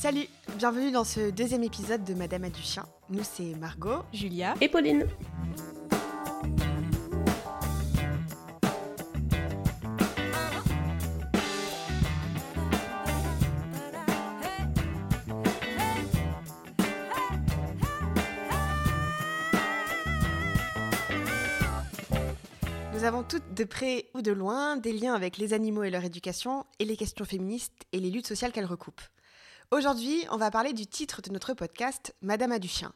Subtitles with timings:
[0.00, 2.86] Salut, bienvenue dans ce deuxième épisode de Madame a du chien.
[3.10, 5.04] Nous c'est Margot, Julia et Pauline.
[22.94, 26.04] Nous avons toutes de près ou de loin des liens avec les animaux et leur
[26.04, 29.02] éducation et les questions féministes et les luttes sociales qu'elles recoupent.
[29.70, 32.94] Aujourd'hui, on va parler du titre de notre podcast, Madame a du chien.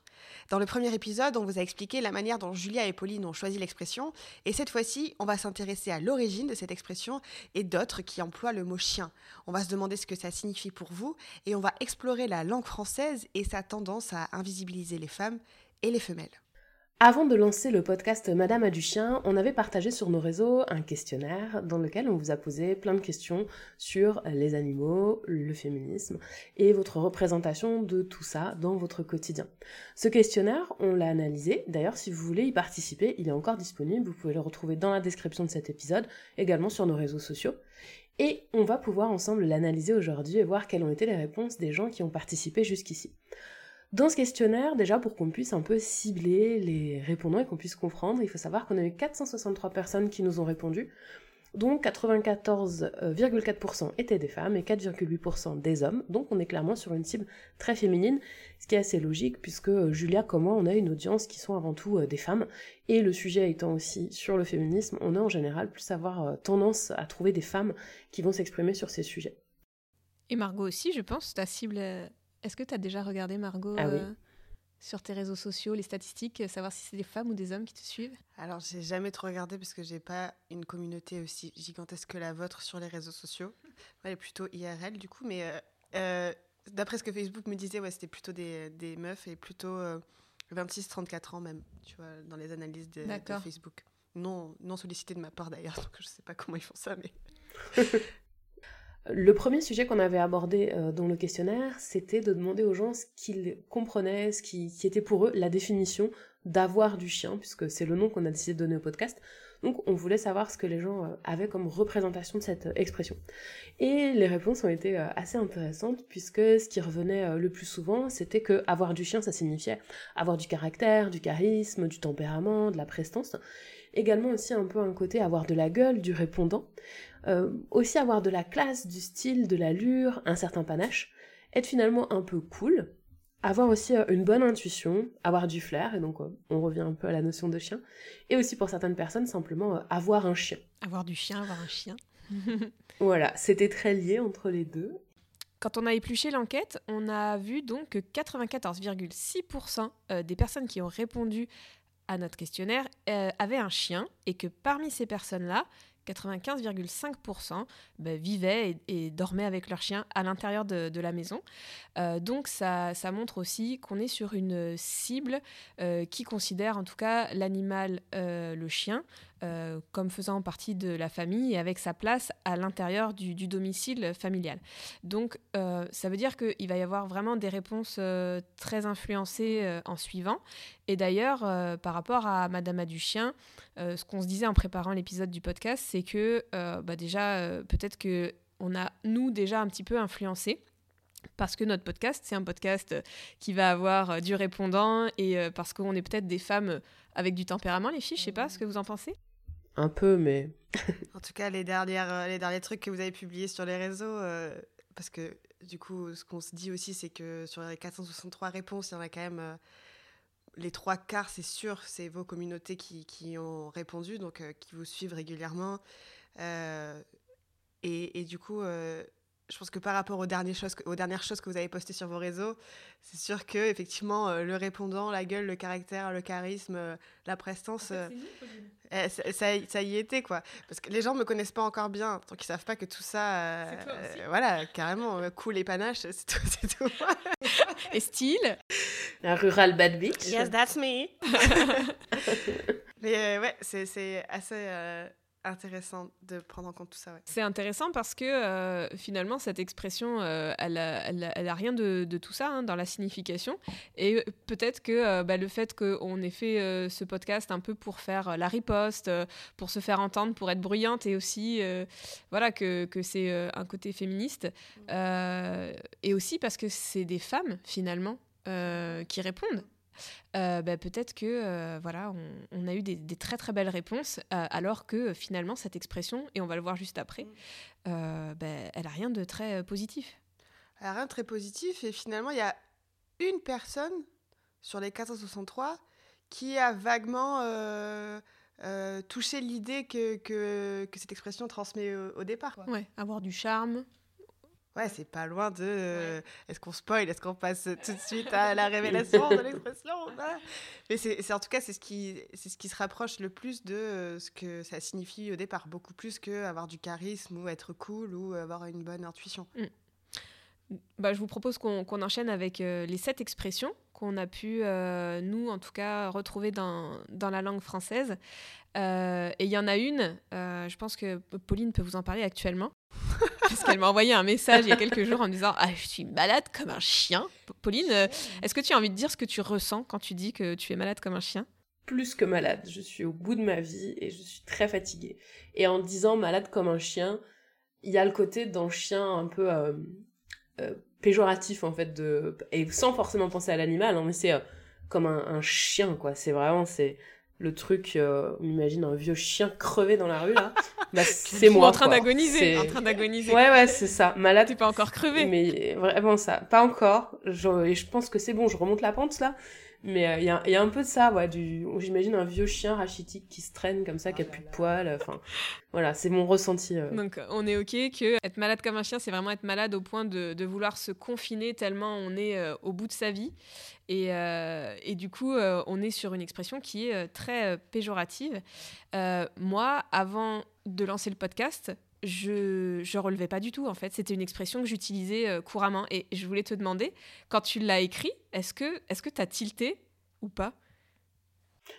[0.48, 3.34] Dans le premier épisode, on vous a expliqué la manière dont Julia et Pauline ont
[3.34, 4.14] choisi l'expression,
[4.46, 7.20] et cette fois-ci, on va s'intéresser à l'origine de cette expression
[7.54, 9.12] et d'autres qui emploient le mot chien.
[9.46, 11.14] On va se demander ce que ça signifie pour vous,
[11.44, 15.40] et on va explorer la langue française et sa tendance à invisibiliser les femmes
[15.82, 16.41] et les femelles.
[17.04, 20.62] Avant de lancer le podcast Madame a du chien, on avait partagé sur nos réseaux
[20.68, 25.52] un questionnaire dans lequel on vous a posé plein de questions sur les animaux, le
[25.52, 26.20] féminisme
[26.56, 29.48] et votre représentation de tout ça dans votre quotidien.
[29.96, 31.64] Ce questionnaire, on l'a analysé.
[31.66, 34.06] D'ailleurs, si vous voulez y participer, il est encore disponible.
[34.06, 36.06] Vous pouvez le retrouver dans la description de cet épisode,
[36.38, 37.56] également sur nos réseaux sociaux.
[38.20, 41.72] Et on va pouvoir ensemble l'analyser aujourd'hui et voir quelles ont été les réponses des
[41.72, 43.12] gens qui ont participé jusqu'ici.
[43.92, 47.76] Dans ce questionnaire, déjà pour qu'on puisse un peu cibler les répondants et qu'on puisse
[47.76, 50.88] comprendre, il faut savoir qu'on a eu 463 personnes qui nous ont répondu,
[51.52, 57.04] dont 94,4% étaient des femmes et 4,8% des hommes, donc on est clairement sur une
[57.04, 57.26] cible
[57.58, 58.18] très féminine,
[58.58, 61.38] ce qui est assez logique puisque euh, Julia comme moi on a une audience qui
[61.38, 62.46] sont avant tout euh, des femmes,
[62.88, 66.36] et le sujet étant aussi sur le féminisme, on a en général plus avoir euh,
[66.36, 67.74] tendance à trouver des femmes
[68.10, 69.36] qui vont s'exprimer sur ces sujets.
[70.30, 71.78] Et Margot aussi, je pense, ta cible
[72.42, 74.12] est-ce que tu as déjà regardé, Margot, ah euh,
[74.80, 77.64] sur tes réseaux sociaux, les statistiques, euh, savoir si c'est des femmes ou des hommes
[77.64, 78.16] qui te suivent?
[78.36, 82.32] Alors, j'ai jamais trop regardé parce que j'ai pas une communauté aussi gigantesque que la
[82.32, 83.54] vôtre sur les réseaux sociaux.
[84.02, 85.62] Elle est plutôt IRL, du coup, mais
[85.94, 86.32] euh,
[86.70, 89.78] d'après ce que Facebook me disait, ouais, c'était plutôt des, des, meufs et plutôt
[90.52, 93.84] 26-34 ans même, tu vois, dans les analyses de, de Facebook.
[94.14, 96.96] Non, non sollicité de ma part d'ailleurs, donc je sais pas comment ils font ça,
[96.96, 97.12] mais.
[99.10, 102.94] Le premier sujet qu'on avait abordé euh, dans le questionnaire, c'était de demander aux gens
[102.94, 106.12] ce qu'ils comprenaient, ce qui, était pour eux la définition
[106.44, 109.20] d'avoir du chien, puisque c'est le nom qu'on a décidé de donner au podcast.
[109.64, 112.72] Donc on voulait savoir ce que les gens euh, avaient comme représentation de cette euh,
[112.76, 113.16] expression.
[113.80, 118.40] Et les réponses ont été assez intéressantes, puisque ce qui revenait le plus souvent, c'était
[118.40, 119.80] que avoir du chien, ça signifiait
[120.14, 123.34] avoir du caractère, du charisme, du tempérament, de la prestance.
[123.94, 126.68] Également aussi un peu un côté avoir de la gueule, du répondant.
[127.28, 131.12] Euh, aussi avoir de la classe, du style, de l'allure, un certain panache,
[131.52, 132.94] être finalement un peu cool,
[133.42, 136.94] avoir aussi euh, une bonne intuition, avoir du flair, et donc euh, on revient un
[136.94, 137.80] peu à la notion de chien,
[138.28, 140.58] et aussi pour certaines personnes simplement avoir un chien.
[140.80, 141.94] Avoir du chien, avoir un chien.
[142.98, 144.98] voilà, c'était très lié entre les deux.
[145.60, 150.88] Quand on a épluché l'enquête, on a vu donc que 94,6% des personnes qui ont
[150.88, 151.46] répondu
[152.08, 155.66] à notre questionnaire avaient un chien et que parmi ces personnes-là,
[156.06, 157.64] 95,5%
[157.98, 161.42] bah, vivaient et, dormaient avec leur chien à l'intérieur de, la maison.
[161.98, 165.40] Euh, donc ça, montre aussi qu'on est sur une cible
[165.80, 169.04] euh, qui considère en tout cas l'animal, euh, le chien,
[169.42, 174.12] euh, comme faisant partie de la famille et avec sa place à l'intérieur du, domicile
[174.14, 174.60] familial.
[175.02, 179.80] Donc euh, ça veut dire qu'il va y avoir vraiment des réponses euh, très influencées
[179.84, 180.38] en suivant.
[180.86, 181.40] Et d'ailleurs,
[181.80, 183.34] par rapport à Madame a du chien,
[183.76, 188.32] ce qu'on se disait en préparant l'épisode du podcast, c'est que bah déjà, peut-être que
[188.60, 190.60] on a, nous, déjà un petit peu influencé
[191.36, 192.94] parce que notre podcast, c'est un podcast
[193.40, 196.80] qui va avoir du répondant et parce qu'on est peut-être des femmes
[197.14, 199.16] avec du tempérament, les filles, je sais pas ce que vous en pensez.
[199.76, 200.50] Un peu, mais.
[201.14, 203.76] en tout cas, les, dernières, euh, les derniers trucs que vous avez publiés sur les
[203.76, 204.54] réseaux, euh,
[204.94, 208.90] parce que du coup, ce qu'on se dit aussi, c'est que sur les 463 réponses,
[208.90, 209.38] il y en a quand même.
[209.38, 209.56] Euh,
[210.56, 215.14] les trois quarts, c'est sûr, c'est vos communautés qui, ont répondu, donc qui vous suivent
[215.14, 215.78] régulièrement.
[217.82, 218.60] Et, du coup,
[219.52, 221.92] je pense que par rapport aux dernières choses, aux dernières choses que vous avez postées
[221.92, 222.56] sur vos réseaux,
[223.02, 226.96] c'est sûr que effectivement euh, le répondant, la gueule, le caractère, le charisme, euh,
[227.26, 228.08] la prestance, euh,
[228.90, 230.42] eh, ça, y était quoi.
[230.68, 233.02] Parce que les gens me connaissent pas encore bien, donc ils savent pas que tout
[233.02, 233.66] ça,
[234.28, 236.38] voilà, carrément cool et panache, c'est tout,
[236.78, 236.90] tout.
[237.92, 238.58] et style.
[239.22, 240.28] Un rural bad bitch.
[240.28, 241.08] Yes, that's me.
[243.02, 245.10] Mais ouais, c'est assez
[245.44, 247.12] intéressant de prendre en compte tout ça.
[247.24, 252.04] C'est intéressant parce que euh, finalement, cette expression, euh, elle, a, elle, a, rien de,
[252.08, 253.58] de tout ça hein, dans la signification.
[253.96, 258.00] Et peut-être que euh, bah, le fait qu'on ait fait ce podcast un peu pour
[258.00, 259.10] faire la riposte,
[259.56, 261.60] pour se faire entendre, pour être bruyante, et aussi
[262.30, 264.48] voilà, que, que c'est un côté féministe.
[264.88, 269.64] et aussi parce que c'est des femmes, finalement, qui répondent.
[270.36, 272.12] Euh, bah, peut-être que euh, voilà,
[272.50, 276.40] on, a eu des, très très belles réponses, euh, alors que finalement cette expression, et
[276.40, 277.24] on va le voir juste après,
[277.86, 278.34] mm.
[278.34, 280.16] bah, elle a rien de très positif.
[280.80, 282.56] Elle a rien de très positif, et finalement il y a
[283.20, 283.92] une personne
[284.60, 285.78] sur les 463
[286.30, 287.40] qui a vaguement
[289.08, 292.58] touché l'idée que, que, que, cette expression transmet au, départ.
[292.66, 293.84] Ouais, avoir du charme,
[294.74, 295.62] Ouais, c'est pas loin de.
[295.62, 299.92] Euh, est-ce qu'on spoil Est-ce qu'on passe tout de suite à la révélation de l'expression
[300.88, 303.74] Mais c'est en tout cas, c'est ce, qui, ce qui se rapproche le plus de
[303.74, 307.74] euh, ce que ça signifie au départ, beaucoup plus que avoir du charisme ou être
[307.74, 309.46] cool ou avoir une bonne intuition.
[309.56, 310.76] Mm.
[310.98, 314.62] Bah, je vous propose qu'on enchaîne avec euh, les sept expressions qu'on a pu,
[315.22, 318.16] nous en tout cas, retrouver dans, dans la langue française.
[318.74, 322.72] et il y en a une, je pense que Pauline peut vous en parler actuellement.
[323.52, 325.68] Parce qu'elle m'a envoyé un message il y a quelques jours en me disant Ah,
[325.74, 327.26] je suis malade comme un chien.
[327.60, 328.08] Pauline, euh,
[328.42, 330.54] est-ce que tu as envie de dire ce que tu ressens quand tu dis que
[330.54, 331.46] tu es malade comme un chien?
[331.86, 335.18] Plus que malade, je suis au bout de ma vie et je suis très fatiguée.
[335.54, 337.20] Et en disant malade comme un chien,
[337.82, 339.72] il y a le côté d'un chien un peu euh,
[340.60, 342.38] euh, péjoratif en fait, de...
[342.52, 344.32] et sans forcément penser à l'animal, hein, mais c'est
[344.88, 346.14] comme un, un, chien quoi.
[346.14, 346.98] C'est vraiment, c'est
[347.42, 350.54] le truc, euh, on imagine un vieux chien crevé dans la rue là.
[350.92, 351.68] Bah, c'est moi.
[351.68, 352.58] En train d'agoniser.
[352.58, 353.32] En train d'agoniser.
[353.32, 354.12] Ouais, ouais, c'est ça.
[354.18, 354.48] Malade.
[354.48, 355.24] T'es pas encore crevé.
[355.24, 356.42] Mais vraiment ça.
[356.50, 357.18] Pas encore.
[357.24, 359.34] Je, et je pense que c'est bon, je remonte la pente là.
[359.84, 362.76] Mais il euh, y, a, un peu de ça, ouais, du, j'imagine un vieux chien
[362.76, 364.88] rachitique qui se traîne comme ça, qui a plus de poils.
[364.94, 365.20] Enfin,
[365.72, 366.78] voilà, c'est mon ressenti.
[366.78, 366.90] Euh.
[366.92, 369.80] Donc, on est ok que être malade comme un chien, c'est vraiment être malade au
[369.80, 373.32] point de, de vouloir se confiner tellement on est euh, au bout de sa vie.
[373.88, 378.40] Et, et du coup, on est sur une expression qui est très péjorative.
[379.38, 381.72] moi, avant de lancer le podcast,
[382.02, 383.92] je je relevais pas du tout en fait.
[383.92, 386.92] C'était une expression que j'utilisais euh, couramment et je voulais te demander
[387.28, 389.80] quand tu l'as écrit, est-ce que est-ce que tu as tilté
[390.20, 390.54] ou pas?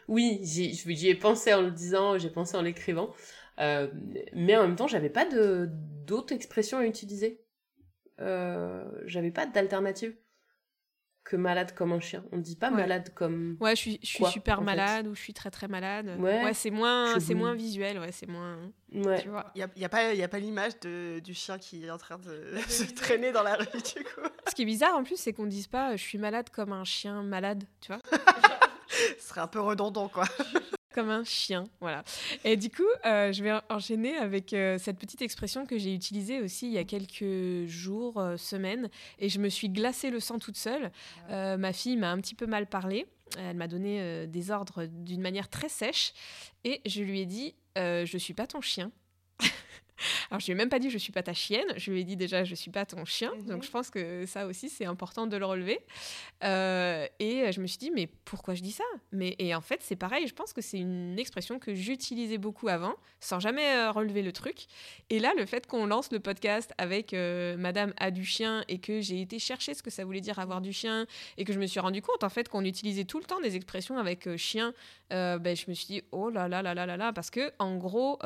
[0.08, 3.14] Oui, j'y ai pensé en le disant, j'ai pensé en l'écrivant,
[3.60, 3.88] euh,
[4.34, 5.70] mais en même temps, j'avais pas de
[6.06, 7.42] d'autres expressions à utiliser.
[8.20, 10.16] Euh, j'avais pas d'alternative
[11.24, 12.24] que malade comme un chien.
[12.32, 13.58] On ne dit pas malade comme.
[13.60, 16.18] Ouais, je suis, je suis super malade ou je suis très très malade.
[16.20, 18.58] Ouais, c'est moins, c'est moins visuel, ouais, c'est moins.
[18.94, 19.22] Ouais.
[19.22, 19.52] Tu vois.
[19.56, 21.98] Il n'y a, y a, pas, y a pas l'image du chien qui est en
[21.98, 24.22] train de se traîner dans la rue, du coup.
[24.48, 26.72] Ce qui est bizarre en plus, c'est qu'on ne dise pas je suis malade comme
[26.72, 28.02] un chien malade, tu vois.
[29.18, 30.26] Ce serait un peu redondant, quoi.
[30.94, 32.04] Comme un chien, voilà.
[32.44, 36.40] Et du coup, euh, je vais enchaîner avec euh, cette petite expression que j'ai utilisée
[36.40, 40.38] aussi il y a quelques jours, euh, semaines, et je me suis glacé le sang
[40.38, 40.92] toute seule.
[41.30, 43.08] ma fille m'a un petit peu mal parlé.
[43.40, 46.14] Elle m'a donné des ordres d'une manière très sèche,
[46.64, 48.92] et je lui ai dit Je suis pas ton chien.
[50.30, 52.04] Alors, je lui ai même pas dit je suis pas ta chienne, je lui ai
[52.04, 53.32] dit déjà je suis pas ton chien.
[53.48, 53.64] Donc, mhm.
[53.64, 55.80] je pense que ça aussi, c'est important de le relever.
[56.44, 58.84] Euh, et je me suis dit, mais pourquoi je dis ça?
[59.12, 62.68] Mais, Et en fait, c'est pareil, je pense que c'est une expression que j'utilisais beaucoup
[62.68, 64.66] avant, sans jamais euh, relever le truc.
[65.10, 68.80] Et là, le fait qu'on lance le podcast avec euh, Madame a du chien et
[68.80, 71.06] que j'ai été chercher ce que ça voulait dire avoir du chien
[71.38, 73.56] et que je me suis rendu compte en fait qu'on utilisait tout le temps des
[73.56, 74.74] expressions avec chien,
[75.10, 77.78] ben, je me suis dit, oh là là là là là là, parce que en
[77.78, 78.20] gros,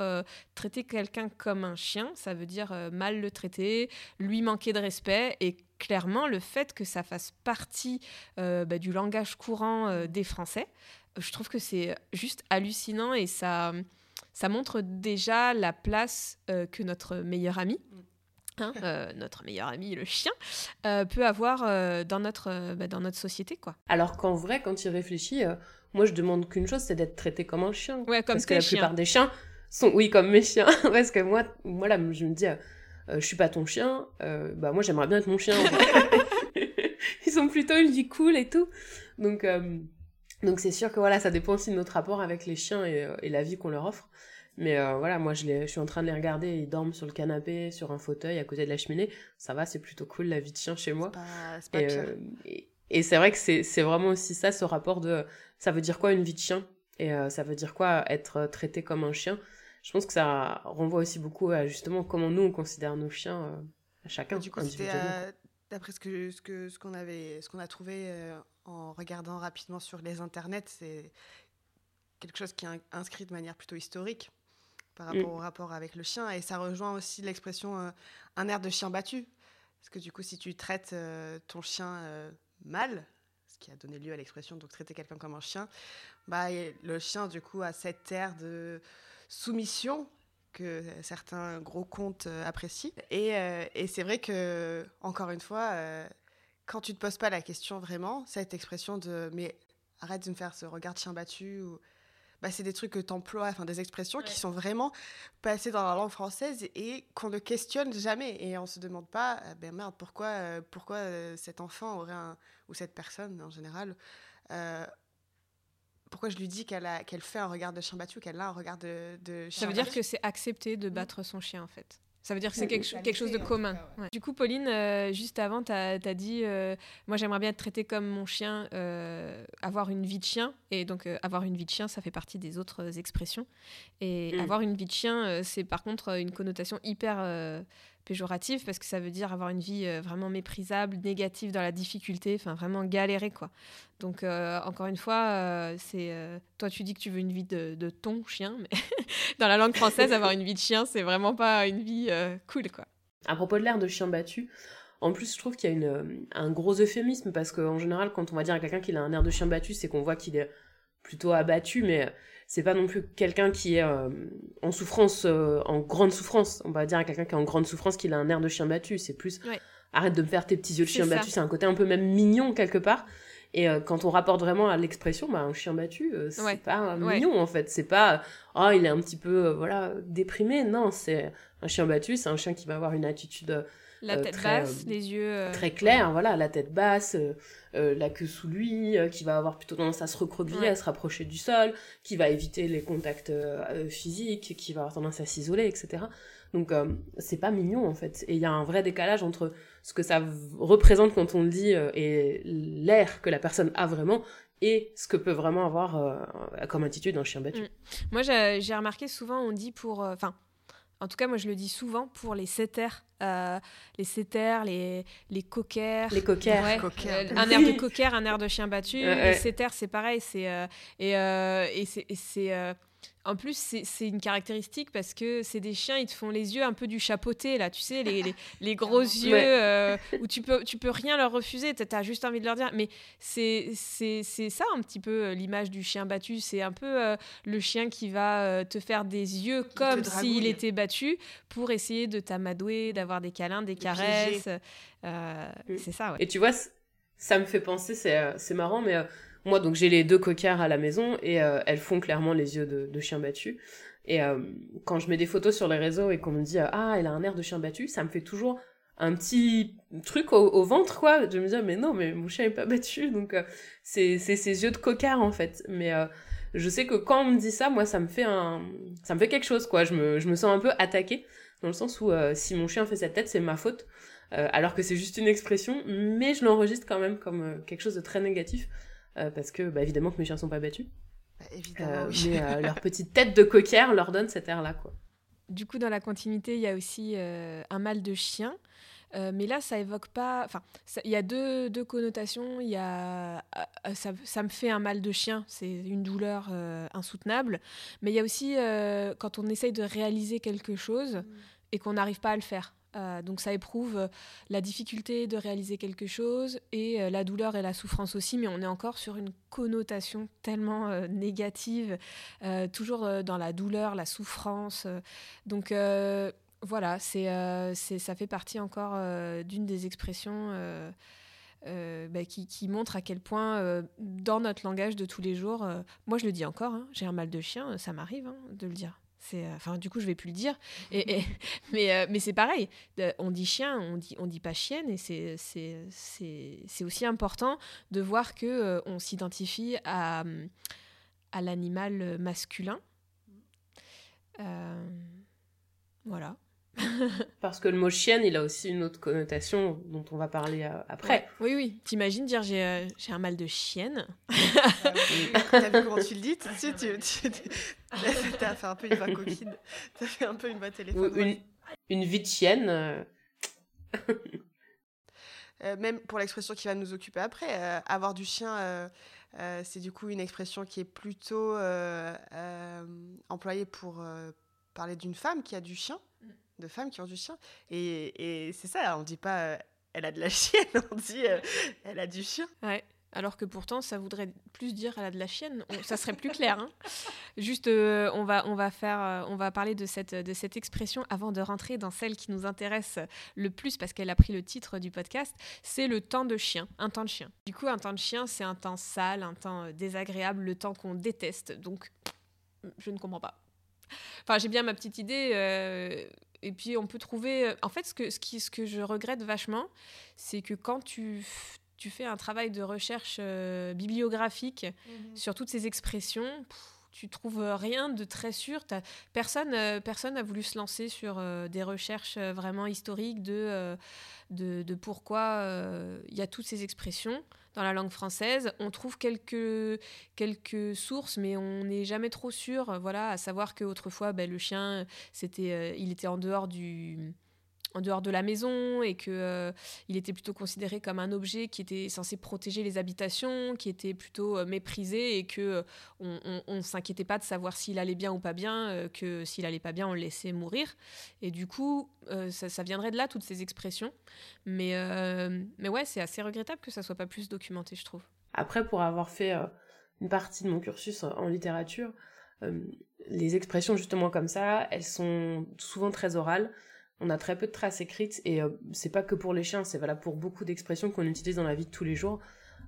[0.55, 3.89] traiter quelqu'un comme un chien, ça veut dire euh, mal le traiter,
[4.19, 7.99] lui manquer de respect et clairement le fait que ça fasse partie
[8.39, 10.67] euh, bah, du langage courant euh, des Français,
[11.17, 13.73] je trouve que c'est juste hallucinant et ça,
[14.33, 17.79] ça montre déjà la place que notre meilleur ami,
[18.59, 18.73] Hein,
[19.15, 20.31] notre meilleur ami, le chien,
[20.83, 23.55] peut avoir dans, notre, bah, dans notre société.
[23.55, 23.75] quoi.
[23.87, 25.43] Alors qu'en vrai, quand il réfléchit,
[25.93, 27.97] moi je demande qu'une chose, c'est d'être traité comme un chien.
[28.07, 29.31] Ouais, comme Parce que la plupart des chiens
[29.69, 30.67] sont, oui, comme mes chiens.
[30.83, 32.55] Parce que moi, moi là, je me dis, euh,
[33.09, 35.55] je suis pas ton chien, euh, bah moi j'aimerais bien être mon chien.
[37.25, 38.69] Ils ont plutôt une vie cool et tout.
[39.17, 39.79] Donc, euh,
[40.43, 43.07] donc c'est sûr que voilà, ça dépend aussi de notre rapport avec les chiens et,
[43.21, 44.09] et la vie qu'on leur offre.
[44.57, 47.05] Mais voilà, moi je, les, je suis en train de les regarder, ils dorment sur
[47.05, 49.09] le canapé, sur un fauteuil à côté de la cheminée.
[49.37, 51.11] Ça va, c'est plutôt cool la vie de chien chez moi.
[51.11, 51.21] Pas,
[51.71, 51.81] pas
[52.45, 55.23] et, et c'est vrai que c'est vraiment aussi ça, ce rapport de
[55.59, 56.65] ça veut dire quoi une vie de chien?
[56.97, 59.39] Et ça veut dire quoi être traité comme un chien?
[59.87, 63.41] Je pense que ça renvoie aussi beaucoup à justement comment nous on considère nos chiens
[63.45, 63.61] euh,
[64.03, 64.37] à chacun.
[64.37, 64.59] Du coup,
[65.71, 69.37] d'après ce que ce que ce qu'on avait, ce qu'on a trouvé euh, en regardant
[69.37, 71.13] rapidement sur les internets, c'est
[72.19, 74.29] quelque chose qui est inscrit de manière plutôt historique.
[74.93, 76.29] par rapport au rapport avec le chien.
[76.31, 77.93] Et ça rejoint aussi l'expression
[78.35, 79.25] un air de chien battu.
[79.79, 80.93] Parce que du coup, si tu traites
[81.47, 82.33] ton chien
[82.65, 83.05] mal,
[83.45, 85.69] ce qui a donné lieu à l'expression donc traiter quelqu'un comme un chien,
[86.27, 88.81] bah, le chien du coup a cette air de
[89.27, 90.07] soumission
[90.57, 92.91] que certains gros contes euh, apprécient.
[93.11, 96.07] Et, euh, et c'est vrai que, encore une fois, euh,
[96.65, 99.55] quand tu te poses pas la question vraiment, cette expression de mais
[100.01, 101.79] arrête de me faire ce regard de chien battu ou
[102.41, 104.91] bah, c'est des trucs que tu emploies, enfin des expressions qui sont vraiment
[105.41, 108.37] passées dans la langue française et qu'on ne questionne jamais.
[108.43, 110.99] Et on se demande pas, ben merde, pourquoi, pourquoi
[111.35, 113.95] cet enfant aurait un, ou cette personne en général,
[116.09, 118.51] pourquoi je lui dis qu'elle qu'elle fait un regard de chien battu, qu'elle a un
[118.51, 121.67] regard de, de chien Ça veut dire que c'est accepté de battre son chien, en
[121.67, 121.99] fait.
[122.27, 123.77] Ça veut dire que c'est quelque, quelque, chose de commun.
[124.11, 126.75] Du coup, Pauline, euh, juste avant, tu as, dit euh,
[127.07, 130.53] Moi, j'aimerais bien être traitée comme mon chien, euh, avoir une vie de chien.
[130.69, 133.47] Et donc, avoir une vie de chien, ça fait partie des autres expressions.
[134.01, 134.41] Et mm.
[134.41, 137.63] avoir une vie de chien, c'est par contre une connotation hyper
[138.07, 141.73] péjorative parce que ça veut dire avoir une vie euh, vraiment méprisable, négative dans la
[141.73, 143.49] difficulté, enfin vraiment galérer quoi.
[143.99, 146.13] Donc euh, encore une fois, euh, c'est
[146.57, 148.69] toi tu dis que tu veux une vie de, de ton chien, mais
[149.39, 152.09] dans la langue française, avoir une vie de chien, c'est vraiment pas une vie
[152.47, 152.85] cool quoi.
[153.25, 154.49] À propos de l'air de chien battu,
[155.01, 158.31] en plus, je trouve qu'il y a une, un gros euphémisme parce qu'en général, quand
[158.31, 160.15] on va dire à quelqu'un qu'il a un air de chien battu, c'est qu'on voit
[160.15, 160.49] qu'il est
[161.03, 162.11] plutôt abattu, mais
[162.47, 164.09] c'est pas non plus quelqu'un qui est euh,
[164.61, 166.61] en souffrance, euh, en grande souffrance.
[166.63, 168.47] On va dire à quelqu'un qui est en grande souffrance qu'il a un air de
[168.47, 168.97] chien battu.
[168.97, 169.41] C'est plus
[169.91, 171.29] arrête de me faire tes petits yeux de chien battu.
[171.29, 173.05] C'est un côté un peu même mignon quelque part.
[173.53, 177.37] Et euh, quand on rapporte vraiment à l'expression, bah, un chien battu, c'est pas mignon
[177.37, 177.69] en fait.
[177.69, 178.21] C'est pas,
[178.55, 180.63] oh, il est un petit peu, voilà, déprimé.
[180.63, 183.65] Non, c'est un chien battu, c'est un chien qui va avoir une attitude
[184.01, 185.47] la tête basse, les yeux.
[185.53, 187.15] Très clair, voilà, la tête basse,
[187.77, 190.75] euh, la queue sous lui, euh, qui va avoir plutôt tendance à se recroqueviller, à
[190.75, 191.73] se rapprocher du sol,
[192.03, 196.03] qui va éviter les contacts euh, physiques, qui va avoir tendance à s'isoler, etc.
[196.53, 196.71] Donc
[197.17, 198.23] c'est pas mignon en fait.
[198.29, 199.51] Et il y a un vrai décalage entre
[199.83, 200.23] ce que ça
[200.57, 204.23] représente quand on le dit et l'air que la personne a vraiment
[204.61, 206.25] et ce que peut vraiment avoir
[206.69, 207.63] comme attitude un chien battu.
[207.63, 207.67] Mm.
[208.13, 209.99] Moi j'ai remarqué souvent on dit pour...
[209.99, 210.33] Enfin
[210.99, 213.03] en tout cas, moi, je le dis souvent pour les setters.
[213.21, 213.59] Euh,
[213.97, 216.07] les setters, les, les coquers.
[216.11, 216.63] Les coquers.
[216.63, 218.97] Euh, un air de cocker, un air de chien battu.
[218.97, 220.19] les setters, c'est pareil.
[220.21, 220.67] C'est, euh,
[220.99, 222.75] et, et c'est
[223.27, 226.63] en plus, c'est une caractéristique parce que c'est des chiens, ils te font les yeux
[226.63, 230.63] un peu du chapeauté, là, tu sais, les, les, gros yeux euh, où tu peux,
[230.63, 232.71] tu peux rien leur refuser, tu as juste envie de leur dire.
[232.73, 232.87] Mais
[233.19, 236.39] c'est ça un petit peu euh, l'image du chien battu.
[236.39, 240.71] C'est un peu euh, le chien qui va te faire des yeux comme s'il était
[240.71, 241.17] battu
[241.49, 244.47] pour essayer de t'amadouer, d'avoir des câlins, des caresses.
[245.03, 245.77] Mm.
[245.77, 246.17] c'est ça, ouais.
[246.21, 246.51] Et tu vois,
[247.17, 248.95] ça me fait penser, c'est marrant, mais
[249.47, 252.57] moi, donc j'ai les deux coquards à la maison et euh, elles font clairement les
[252.57, 253.59] yeux de, chien battu.
[254.05, 254.39] Et euh,
[254.85, 257.11] quand je mets des photos sur les réseaux et qu'on me dit ah elle a
[257.11, 258.59] un air de chien battu, ça me fait toujours
[258.97, 259.75] un petit
[260.05, 261.29] truc au, ventre quoi.
[261.29, 263.43] Je me dis mais non mais mon chien est pas battu donc euh,
[263.83, 265.63] c'est ses yeux de cocard en fait.
[265.67, 265.91] Mais
[266.53, 268.61] je sais que quand on me dit ça, moi ça me fait un
[269.03, 269.83] ça me fait quelque chose quoi.
[269.83, 271.25] Je me je me sens un peu attaquée
[271.61, 273.85] dans le sens où si mon chien fait cette tête c'est ma faute.
[274.31, 278.01] alors que c'est juste une expression, mais je l'enregistre quand même comme quelque chose de
[278.01, 278.86] très négatif euh,
[279.33, 280.87] parce que bah, évidemment que mes chiens sont pas battus.
[281.39, 284.93] Bah, évidemment, euh, Mais euh, leur petite tête de coquère leur donne cet air-là, quoi.
[285.49, 288.57] Du coup, dans la continuité, il y a aussi un mal de chien.
[289.13, 290.43] mais là, ça évoque pas.
[290.43, 290.61] Enfin,
[291.05, 292.59] il y a deux, deux, connotations.
[292.59, 293.45] Il y a
[293.93, 296.51] ça, ça, me fait un mal de chien, c'est une douleur
[296.93, 297.61] insoutenable.
[298.01, 298.57] Mais il y a aussi
[299.19, 301.23] quand on essaye de réaliser quelque chose mm.
[301.71, 302.73] et qu'on n'arrive pas à le faire.
[302.97, 304.07] Euh, donc ça éprouve euh,
[304.49, 308.47] la difficulté de réaliser quelque chose et euh, la douleur et la souffrance aussi, mais
[308.47, 311.97] on est encore sur une connotation tellement négative,
[312.73, 314.85] toujours dans la douleur, la souffrance.
[315.45, 315.73] donc
[316.61, 317.25] voilà, c'est,
[317.75, 318.93] ça fait partie encore
[319.43, 320.51] d'une des expressions
[321.65, 325.65] bah, qui, qui, montre à quel point, dans notre langage de tous les jours,
[326.05, 328.67] moi je le dis encore, hein, j'ai un mal de chien, ça m'arrive hein, de
[328.67, 328.99] le dire.
[329.33, 330.57] Euh, enfin, du coup, je vais plus le dire.
[330.91, 331.23] Et,
[331.71, 332.69] mais, euh, mais c'est pareil.
[333.19, 334.89] On dit chien, on dit, on dit pas chienne.
[334.89, 337.57] Et c'est aussi important
[337.91, 340.23] de voir que euh, on s'identifie à,
[341.31, 342.79] à l'animal masculin.
[346.05, 346.37] voilà.
[347.41, 350.63] Parce que le mot chienne, il a aussi une autre connotation dont on va parler
[350.63, 351.27] euh, après.
[351.39, 351.79] Oui, oui.
[351.83, 354.07] T'imagines dire j'ai euh, j'ai un mal de chienne
[355.51, 356.89] T'as vu comment tu le dis Tu tu,
[358.45, 359.55] as fait un peu une voix coquine.
[359.99, 361.11] T'as fait un peu une voix téléphone.
[361.15, 361.37] Une,
[361.89, 362.69] une vie de chienne.
[362.69, 363.03] Euh.
[365.77, 368.91] même pour l'expression qui va nous occuper après, avoir du chien,
[369.63, 371.57] c'est du coup une expression qui est plutôt
[373.29, 374.03] employée pour
[374.75, 375.99] parler d'une femme qui a du chien.
[376.59, 377.37] De femmes qui ont du chien.
[377.69, 379.59] Et, et c'est ça, on dit pas
[379.93, 381.23] elle a de la chienne, on dit
[381.83, 382.47] elle a du chien.
[382.63, 382.83] Ouais.
[383.13, 385.65] Alors que pourtant, ça voudrait plus dire elle a de la chienne.
[385.81, 386.59] ça serait plus clair.
[386.59, 386.69] Hein.
[387.37, 390.57] Juste, euh, on, va, on, va faire, euh, on va parler de cette, de cette
[390.57, 392.99] expression avant de rentrer dans celle qui nous intéresse
[393.35, 395.33] le plus parce qu'elle a pris le titre du podcast.
[395.63, 397.31] C'est le temps de chien, un temps de chien.
[397.45, 400.55] Du coup, un temps de chien, c'est un temps sale, un temps euh, désagréable, le
[400.55, 401.53] temps qu'on déteste.
[401.53, 401.89] Donc,
[402.77, 403.39] je ne comprends pas.
[404.23, 406.07] Enfin, j'ai bien ma petite idée.
[406.41, 407.53] et puis, on peut trouver.
[407.61, 409.67] En fait, ce que, ce, qui, ce que je regrette vachement,
[410.15, 411.25] c'est que quand tu
[411.77, 415.15] tu fais un travail de recherche euh, bibliographique mhm.
[415.15, 416.45] sur toutes ces expressions,
[416.91, 418.61] tu trouves rien de très sûr.
[419.13, 423.77] Personne euh, personne n'a voulu se lancer sur euh, des recherches vraiment historiques de,
[424.31, 425.45] de, pourquoi
[426.09, 427.23] il y a toutes ces expressions
[427.57, 428.51] dans la langue française.
[428.59, 429.81] On trouve quelques,
[430.15, 432.79] quelques sources, mais on n'est jamais trop sûr.
[432.79, 437.15] Voilà, à savoir qu'autrefois, ben, le chien, c'était, il était en dehors du
[437.77, 439.51] en dehors de la maison et que euh,
[439.87, 443.93] il était plutôt considéré comme un objet qui était censé protéger les habitations, qui était
[443.93, 445.63] plutôt euh, méprisé et que
[446.01, 449.59] euh, on, s'inquiétait pas de savoir s'il allait bien ou pas bien, que s'il allait
[449.59, 450.75] pas bien on le laissait mourir.
[451.21, 451.89] Et du coup,
[452.29, 453.93] ça, viendrait de là toutes ces expressions.
[454.45, 454.73] Mais
[455.57, 458.01] mais ouais, c'est assez regrettable que ça soit pas plus documenté, je trouve.
[458.33, 459.33] Après, pour avoir fait
[460.01, 461.93] une partie de mon cursus en littérature,
[463.07, 466.51] les expressions justement comme ça, elles sont souvent très orales
[466.99, 469.63] on a très peu de traces écrites et euh, c'est pas que pour les chiens,
[469.63, 472.19] c'est valable pour beaucoup d'expressions qu'on utilise dans la vie de tous les jours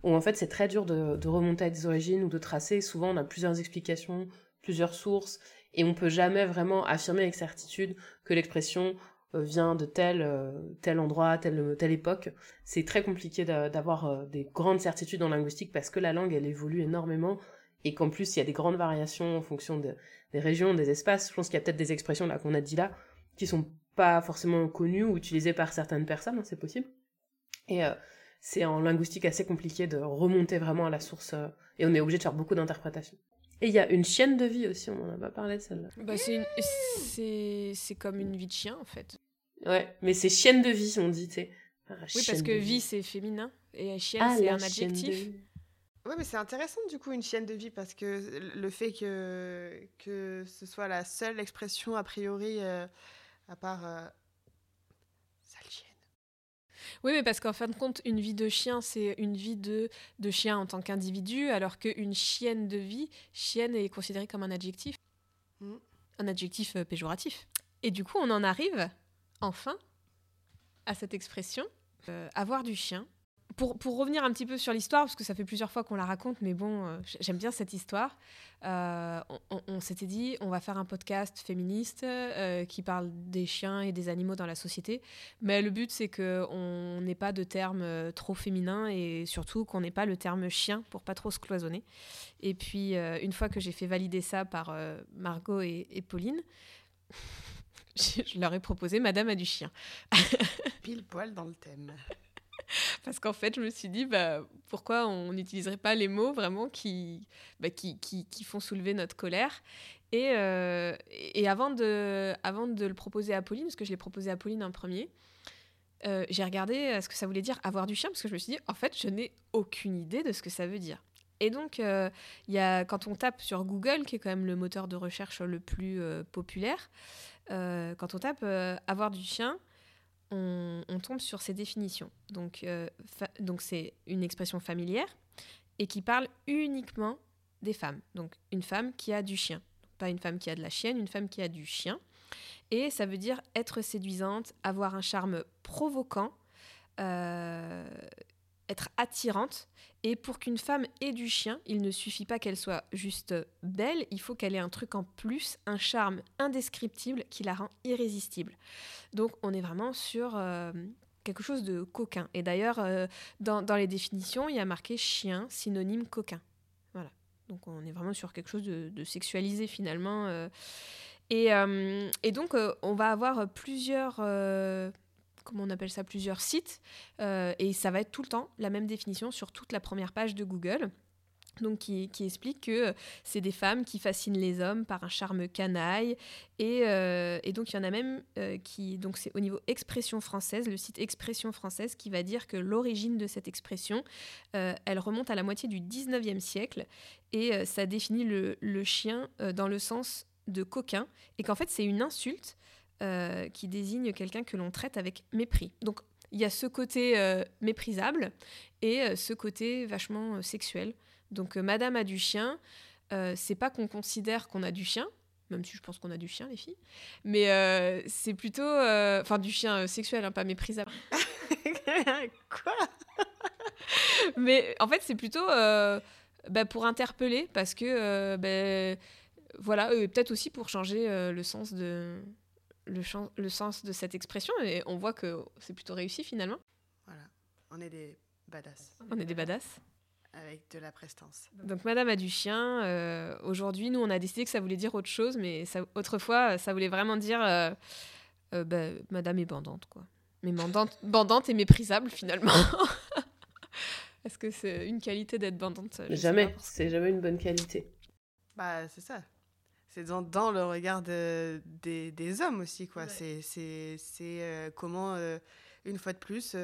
[0.04, 2.82] où en fait c'est très dur de, remonter à des origines ou de tracer.
[2.82, 4.28] Souvent on a plusieurs explications,
[4.62, 5.40] plusieurs sources
[5.74, 8.96] et on peut jamais vraiment affirmer avec certitude que l'expression
[9.34, 12.30] euh, vient de tel, euh, tel endroit, telle, telle époque.
[12.64, 16.82] C'est très compliqué d'avoir des grandes certitudes en linguistique parce que la langue elle évolue
[16.82, 17.40] énormément
[17.84, 21.30] et qu'en plus il y a des grandes variations en fonction des régions, des espaces.
[21.30, 22.92] Je pense qu'il y a peut-être des expressions là qu'on a dit là
[23.40, 23.66] qui sont
[24.00, 26.88] pas forcément connu ou utilisé par certaines personnes, hein, c'est possible.
[27.68, 27.94] Et euh,
[28.40, 32.00] c'est en linguistique assez compliqué de remonter vraiment à la source, euh, et on est
[32.00, 33.18] obligé de faire beaucoup d'interprétations.
[33.60, 35.62] Et il y a une chienne de vie aussi, on en a pas parlé de
[35.62, 35.90] celle-là.
[35.98, 39.18] Bah c'est, c'est comme une vie de chien en fait.
[39.66, 41.52] Ouais, mais c'est chienne de vie, on dit, tu sais.
[41.90, 45.28] Ah, oui, parce que vie, c'est féminin, et chienne, ah, c'est un adjectif.
[46.06, 48.22] Oui, mais c'est intéressant du coup une chienne de vie parce que
[48.56, 52.88] le fait que, que ce soit la seule expression a priori euh,
[53.50, 54.06] à part euh,
[55.44, 55.90] sale chienne.
[57.04, 59.90] Oui, mais parce qu'en fin de compte, une vie de chien, c'est une vie de,
[60.20, 64.52] de chien en tant qu'individu, alors qu'une chienne de vie, chienne est considérée comme un
[64.52, 64.96] adjectif.
[65.60, 65.76] Mm.
[66.20, 67.48] Un adjectif euh, péjoratif.
[67.82, 68.90] Et du coup, on en arrive,
[69.42, 69.78] enfin,
[70.86, 71.66] à cette expression,
[72.08, 73.08] euh, avoir du chien,
[73.60, 76.06] pour, revenir un petit peu sur l'histoire, parce que ça fait plusieurs fois qu'on la
[76.06, 78.18] raconte, mais bon, euh, j'aime bien cette histoire.
[78.66, 79.22] Euh,
[79.68, 83.92] on, s'était dit, on va faire un podcast féministe euh, qui parle des chiens et
[83.92, 85.02] des animaux dans la société.
[85.42, 89.92] Mais le but, c'est qu'on n'ait pas de terme trop féminin et surtout qu'on n'ait
[89.92, 91.84] pas le terme chien pour pas trop se cloisonner.
[92.42, 94.76] Et puis, une fois que j'ai fait valider ça par
[95.16, 96.42] Margot et Pauline,
[97.96, 99.72] je leur ai proposé Madame a du chien.
[100.82, 101.94] Pile poil dans le thème.
[103.04, 106.70] Parce qu'en fait, je me suis dit, bah, pourquoi on n'utiliserait pas les mots vraiment
[106.70, 107.28] qui,
[107.60, 109.64] bah, qui, qui, font soulever notre colère
[110.12, 113.98] et, euh, et avant, de, avant de le proposer à Pauline, parce que je l'ai
[113.98, 115.10] proposé à Pauline en premier,
[116.06, 118.34] euh, j'ai regardé euh, ce que ça voulait dire avoir du chien, parce que je
[118.34, 121.04] me suis dit, en fait, je n'ai aucune idée de ce que ça veut dire.
[121.42, 124.58] Et donc, il y a, quand on tape sur Google, qui est quand même le
[124.58, 126.02] moteur de recherche le plus
[126.34, 126.90] populaire,
[127.48, 128.44] quand on tape
[128.88, 129.58] avoir du chien,
[130.32, 132.12] on, tombe sur ces définitions.
[132.30, 132.88] Donc, euh,
[133.40, 135.08] donc c'est une expression familière
[135.80, 137.18] et qui parle uniquement
[137.62, 138.00] des femmes.
[138.16, 139.62] Donc, une femme qui a du chien.
[139.98, 142.00] Pas une femme qui a de la chienne, une femme qui a du chien.
[142.72, 146.32] Et ça veut dire être séduisante, avoir un charme provoquant,
[147.00, 147.88] euh,
[148.70, 149.68] être attirante.
[150.04, 154.06] Et pour qu'une femme ait du chien, il ne suffit pas qu'elle soit juste belle,
[154.12, 158.56] il faut qu'elle ait un truc en plus, un charme indescriptible qui la rend irrésistible.
[159.14, 160.72] Donc on est vraiment sur euh,
[161.26, 162.30] quelque chose de coquin.
[162.34, 163.08] Et d'ailleurs, euh,
[163.42, 166.40] dans, les définitions, il y a marqué chien, synonyme coquin.
[166.94, 167.10] Voilà.
[167.50, 170.28] Donc on est vraiment sur quelque chose de, sexualisé finalement.
[170.28, 170.48] Euh.
[171.30, 171.50] Et,
[172.24, 174.20] et, donc on va avoir plusieurs
[175.44, 176.82] comment on appelle ça, plusieurs sites,
[177.20, 180.12] euh, et ça va être tout le temps la même définition sur toute la première
[180.12, 180.92] page de Google.
[181.62, 182.94] Donc qui, explique que
[183.26, 186.16] c'est des femmes qui fascinent les hommes par un charme canaille.
[186.58, 188.98] Et, euh, donc il y en a même euh, qui...
[188.98, 193.18] Donc c'est au niveau expression française, le site expression française, qui va dire que l'origine
[193.18, 194.06] de cette expression,
[194.54, 196.86] elle remonte à la moitié du 19e siècle.
[197.34, 202.02] Et ça définit le chien dans le sens de coquin et qu'en fait c'est une
[202.02, 202.58] insulte
[203.54, 205.72] qui désigne quelqu'un que l'on traite avec mépris.
[205.82, 208.32] Donc il y a ce côté méprisable
[208.82, 210.94] et ce côté vachement sexuel.
[211.32, 212.60] Donc Madame a du chien,
[213.36, 215.08] c'est pas qu'on considère qu'on a du chien,
[215.50, 216.78] même si je pense qu'on a du chien, les filles.
[217.24, 218.62] Mais euh, c'est plutôt.
[218.62, 220.92] Euh, enfin, du chien euh, sexuel, hein, pas méprisable.
[222.50, 222.74] Quoi?
[224.38, 228.36] Mais en fait, c'est plutôt bah, pour interpeller, parce que.
[228.36, 229.00] Bah,
[229.58, 232.22] voilà, peut-être aussi pour changer le sens de.
[232.90, 233.02] Le,
[233.36, 236.58] le sens de cette expression et on voit que c'est plutôt réussi finalement.
[237.06, 237.22] Voilà,
[237.72, 238.98] on est des badass.
[239.10, 239.80] On est des badass.
[240.34, 241.50] Avec de la prestance.
[241.64, 242.84] Donc Madame a du chien.
[242.84, 246.60] Euh, aujourd'hui, nous, on a décidé que ça voulait dire autre chose, mais ça, autrefois,
[246.60, 247.72] ça voulait vraiment dire euh,
[248.54, 250.06] euh, bah, Madame est bandante, quoi.
[250.44, 252.54] Mais bandante, bandante et méprisable, finalement.
[254.24, 256.00] Est-ce que c'est une qualité d'être bandante?
[256.12, 256.56] Jamais.
[256.60, 257.88] C'est jamais une bonne qualité.
[258.56, 259.24] Bah, c'est ça.
[259.90, 263.08] C'est dans, dans, le regard des, des, hommes aussi, quoi.
[263.08, 265.18] C'est C'est comment,
[265.86, 266.56] une fois de plus